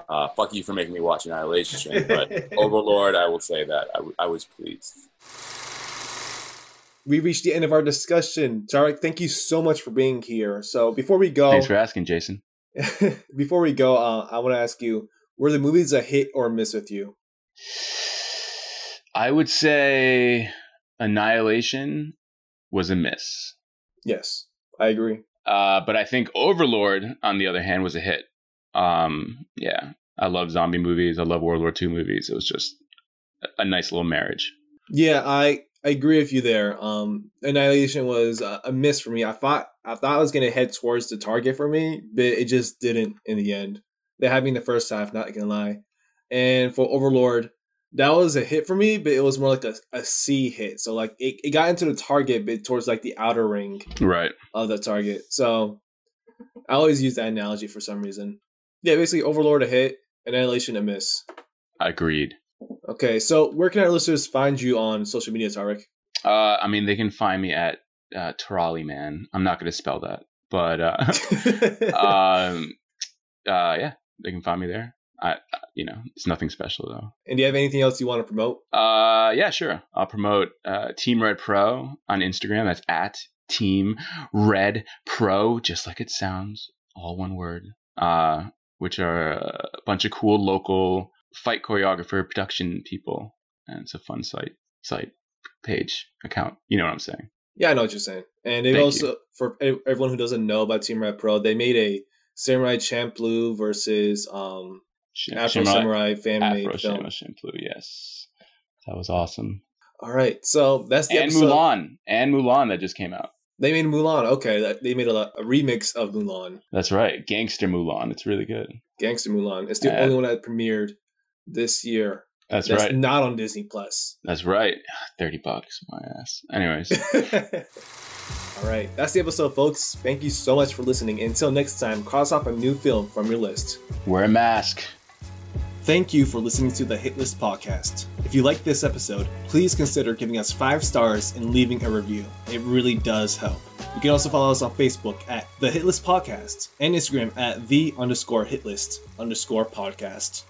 Uh, 0.10 0.28
fuck 0.30 0.54
you 0.54 0.64
for 0.64 0.74
making 0.74 0.94
me 0.94 1.00
watch 1.00 1.26
Annihilation, 1.26 2.08
but 2.08 2.32
Overlord, 2.58 3.14
I 3.16 3.28
will 3.28 3.40
say 3.40 3.64
that 3.64 3.88
I, 3.94 3.98
w- 3.98 4.16
I 4.18 4.26
was 4.26 4.46
pleased. 4.46 4.98
We 7.06 7.20
reached 7.20 7.44
the 7.44 7.54
end 7.54 7.64
of 7.64 7.72
our 7.72 7.82
discussion. 7.82 8.66
Tariq, 8.72 9.00
thank 9.00 9.20
you 9.20 9.28
so 9.30 9.62
much 9.62 9.82
for 9.82 9.92
being 9.92 10.22
here. 10.22 10.64
So 10.64 10.92
before 10.92 11.18
we 11.18 11.30
go, 11.30 11.52
Thanks 11.52 11.68
for 11.68 11.76
asking, 11.76 12.06
Jason. 12.06 12.42
before 13.36 13.62
we 13.62 13.74
go, 13.74 13.96
uh, 13.98 14.28
I 14.32 14.40
want 14.40 14.54
to 14.56 14.60
ask 14.60 14.82
you: 14.82 15.10
Were 15.38 15.52
the 15.52 15.60
movies 15.60 15.94
a 15.94 16.02
hit 16.02 16.30
or 16.34 16.50
miss 16.50 16.74
with 16.74 16.90
you? 16.92 17.16
I 19.14 19.30
would 19.30 19.50
say 19.50 20.50
Annihilation 21.00 22.14
was 22.72 22.90
a 22.90 22.96
miss. 22.96 23.56
Yes, 24.06 24.46
I 24.82 24.88
agree. 24.88 25.20
Uh, 25.46 25.82
but 25.86 25.96
I 25.96 26.04
think 26.04 26.30
Overlord, 26.36 27.04
on 27.22 27.38
the 27.38 27.48
other 27.48 27.62
hand, 27.62 27.84
was 27.84 27.96
a 27.96 28.00
hit. 28.00 28.26
Um, 28.74 29.46
yeah, 29.56 29.94
I 30.20 30.28
love 30.28 30.52
zombie 30.52 30.80
movies. 30.80 31.20
I 31.20 31.24
love 31.24 31.42
World 31.42 31.62
War 31.62 31.74
II 31.80 31.90
movies. 31.90 32.30
It 32.30 32.36
was 32.36 32.48
just 32.48 32.76
a 33.58 33.66
nice 33.66 33.92
little 33.92 34.04
marriage. 34.04 34.54
Yeah, 34.90 35.22
I 35.26 35.62
I 35.84 35.90
agree 35.90 36.18
with 36.18 36.34
you 36.34 36.42
there. 36.42 36.82
Um, 36.84 37.32
Annihilation 37.42 38.06
was 38.06 38.42
a, 38.42 38.62
a 38.66 38.72
miss 38.72 39.02
for 39.02 39.12
me. 39.12 39.24
I 39.24 39.32
thought 39.34 39.68
I 39.86 39.96
thought 39.96 40.16
I 40.16 40.20
was 40.20 40.32
gonna 40.32 40.52
head 40.52 40.74
towards 40.74 41.10
the 41.10 41.18
target 41.18 41.58
for 41.58 41.68
me, 41.68 42.02
but 42.14 42.26
it 42.26 42.46
just 42.46 42.80
didn't 42.80 43.18
in 43.26 43.38
the 43.38 43.54
end. 43.54 43.82
They 44.20 44.28
had 44.28 44.44
me 44.44 44.50
in 44.50 44.56
the 44.56 44.62
first 44.62 44.90
half, 44.90 45.14
not 45.14 45.34
gonna 45.34 45.48
lie. 45.48 45.80
And 46.30 46.74
for 46.74 46.88
Overlord, 46.90 47.52
that 47.94 48.10
was 48.10 48.36
a 48.36 48.42
hit 48.44 48.66
for 48.68 48.76
me, 48.76 48.98
but 48.98 49.12
it 49.14 49.24
was 49.24 49.38
more 49.40 49.50
like 49.50 49.64
a, 49.66 49.76
a 49.92 50.04
C 50.04 50.50
hit. 50.50 50.80
So 50.80 50.94
like 50.94 51.14
it, 51.20 51.36
it 51.44 51.52
got 51.52 51.70
into 51.70 51.86
the 51.86 51.94
target, 51.96 52.46
but 52.46 52.64
towards 52.64 52.88
like 52.88 53.02
the 53.02 53.18
outer 53.18 53.48
ring 53.48 53.82
Right. 54.00 54.32
of 54.54 54.70
the 54.70 54.78
target. 54.78 55.22
So 55.30 55.82
I 56.70 56.74
always 56.74 57.02
use 57.04 57.16
that 57.16 57.28
analogy 57.28 57.68
for 57.68 57.80
some 57.80 58.02
reason. 58.02 58.40
Yeah, 58.84 58.96
basically 58.96 59.24
Overlord 59.24 59.64
a 59.64 59.68
hit, 59.68 59.98
Annihilation 60.26 60.76
a 60.76 60.82
miss. 60.82 61.24
Agreed. 61.80 62.34
Okay, 62.88 63.20
so 63.20 63.52
where 63.52 63.70
can 63.70 63.82
our 63.82 63.90
listeners 63.90 64.28
find 64.28 64.62
you 64.62 64.78
on 64.78 65.06
social 65.06 65.34
media, 65.34 65.50
Tariq? 65.50 65.82
Uh, 66.24 66.58
I 66.62 66.68
mean, 66.68 66.86
they 66.86 66.96
can 66.96 67.10
find 67.10 67.42
me 67.42 67.54
at 67.54 67.80
uh, 68.16 68.34
Tarali 68.34 68.86
Man. 68.86 69.26
I'm 69.34 69.44
not 69.44 69.60
going 69.60 69.66
to 69.72 69.76
spell 69.76 70.00
that, 70.02 70.24
but 70.52 70.80
uh, 70.80 70.98
um, 71.98 72.74
uh, 73.48 73.76
yeah, 73.80 73.94
they 74.24 74.32
can 74.32 74.42
find 74.42 74.62
me 74.62 74.68
there. 74.68 74.96
I, 75.22 75.38
you 75.76 75.86
know, 75.86 76.02
it's 76.16 76.28
nothing 76.28 76.50
special 76.50 76.90
though. 76.90 77.14
and 77.28 77.38
do 77.38 77.42
you 77.42 77.46
have 77.46 77.56
anything 77.56 77.82
else 77.82 78.02
you 78.02 78.08
want 78.08 78.20
to 78.20 78.24
promote? 78.24 78.60
Uh, 78.74 79.32
yeah, 79.36 79.52
sure. 79.52 79.84
I'll 79.94 80.08
promote 80.08 80.50
uh, 80.66 80.90
Team 80.98 81.22
Red 81.22 81.38
Pro 81.38 81.94
on 82.10 82.20
Instagram. 82.22 82.66
That's 82.66 82.82
at 82.88 83.18
Team 83.50 83.98
Red 84.34 84.86
Pro, 85.06 85.60
just 85.60 85.86
like 85.86 86.02
it 86.02 86.10
sounds, 86.10 86.72
all 86.96 87.18
one 87.18 87.36
word. 87.36 87.68
Uh, 87.98 88.46
which 88.82 88.98
are 88.98 89.34
a 89.34 89.68
bunch 89.86 90.06
of 90.06 90.12
cool 90.12 90.44
local 90.44 91.12
fight 91.36 91.62
choreographer 91.62 92.26
production 92.26 92.82
people, 92.84 93.36
and 93.68 93.82
it's 93.82 93.94
a 93.94 94.00
fun 94.00 94.24
site, 94.24 94.54
site, 94.82 95.12
page, 95.64 96.08
account. 96.26 96.56
You 96.68 96.80
know 96.80 96.86
what 96.86 96.94
I'm 96.94 97.00
saying? 97.00 97.30
Yeah, 97.56 97.70
I 97.70 97.74
know 97.76 97.84
what 97.84 97.92
you're 97.92 98.00
saying. 98.00 98.24
And 98.44 98.66
they 98.66 98.74
Thank 98.74 98.84
also, 98.84 99.18
for 99.38 99.56
everyone 99.62 100.10
who 100.10 100.18
doesn't 100.18 100.46
know 100.46 100.64
about 100.64 100.82
Team 100.82 101.00
Red 101.00 101.20
Pro, 101.20 101.38
they 101.38 101.54
made 101.54 101.76
a 101.76 102.02
Samurai 102.34 102.78
Champloo 102.78 103.56
versus 103.56 104.28
um, 104.32 104.82
Sh- 105.14 105.30
Afro 105.36 105.62
Shimra- 105.64 105.66
Samurai 105.74 106.16
fan 106.16 106.40
made 106.40 106.80
film. 106.82 107.10
Shampoo, 107.10 107.52
yes, 107.60 108.28
that 108.88 108.96
was 108.98 109.10
awesome. 109.10 109.62
All 110.00 110.12
right, 110.12 110.40
so 110.44 110.86
that's 110.90 111.08
the 111.10 111.16
And 111.18 111.26
episode. 111.32 111.52
Mulan, 111.52 111.98
and 112.08 112.34
Mulan 112.34 112.70
that 112.70 112.80
just 112.80 112.96
came 112.98 113.14
out. 113.14 113.30
They 113.60 113.72
made 113.72 113.86
Mulan. 113.86 114.26
Okay, 114.26 114.76
they 114.82 114.96
made 114.96 115.08
a, 115.08 115.16
a 115.38 115.44
remix 115.44 115.96
of 115.96 116.12
Mulan, 116.12 116.62
That's 116.72 116.92
right, 116.92 117.26
Gangster 117.28 117.68
Mulan. 117.68 118.10
It's 118.12 118.26
really 118.26 118.46
good. 118.46 118.72
Gangster 119.00 119.30
Mulan. 119.30 119.70
It's 119.70 119.80
the 119.80 119.96
only 120.00 120.16
one 120.16 120.24
that 120.24 120.44
premiered 120.44 120.92
this 121.46 121.84
year. 121.86 122.24
That's, 122.50 122.68
That's 122.68 122.84
right. 122.84 122.96
not 122.96 123.24
on 123.24 123.36
Disney 123.38 123.64
Plus. 123.64 124.18
That's 124.26 124.44
right. 124.44 124.76
Thirty 125.20 125.38
bucks, 125.38 125.80
my 125.90 126.00
ass. 126.20 126.42
Anyways, 126.52 126.92
All 128.62 128.68
right, 128.68 128.90
that's 128.96 129.14
the 129.14 129.20
episode, 129.20 129.56
folks. 129.56 129.96
Thank 130.04 130.22
you 130.24 130.30
so 130.30 130.56
much 130.56 130.74
for 130.74 130.84
listening. 130.84 131.22
Until 131.22 131.52
next 131.52 131.80
time, 131.80 132.04
cross 132.04 132.32
off 132.32 132.48
a 132.48 132.52
new 132.52 132.76
film 132.76 133.08
from 133.10 133.28
your 133.28 133.40
list. 133.40 133.80
wear 134.06 134.24
a 134.24 134.28
mask. 134.28 134.82
Thank 135.84 136.14
you 136.14 136.28
for 136.28 136.38
listening 136.38 136.72
to 136.74 136.86
the 136.86 136.96
Hit 136.96 137.18
List 137.18 137.40
podcast. 137.40 138.06
If 138.24 138.36
you 138.36 138.44
like 138.44 138.64
this 138.64 138.84
episode, 138.84 139.28
please 139.48 139.74
consider 139.74 140.14
giving 140.14 140.38
us 140.38 140.52
five 140.52 140.84
stars 140.84 141.36
and 141.36 141.50
leaving 141.50 141.84
a 141.84 141.90
review. 141.90 142.24
It 142.52 142.62
really 142.62 142.96
does 142.96 143.36
help. 143.36 143.60
You 143.96 144.02
can 144.02 144.12
also 144.12 144.30
follow 144.30 144.52
us 144.52 144.62
on 144.62 144.70
Facebook 144.72 145.28
at 145.28 145.48
the 145.60 145.72
Hit 145.72 145.84
List 145.84 146.06
Podcast 146.06 146.70
and 146.80 146.94
Instagram 146.94 147.36
at 147.36 147.68
the 147.68 147.96
underscore 147.98 148.46
hitlist 148.46 149.00
underscore 149.18 149.66
podcast. 149.66 150.44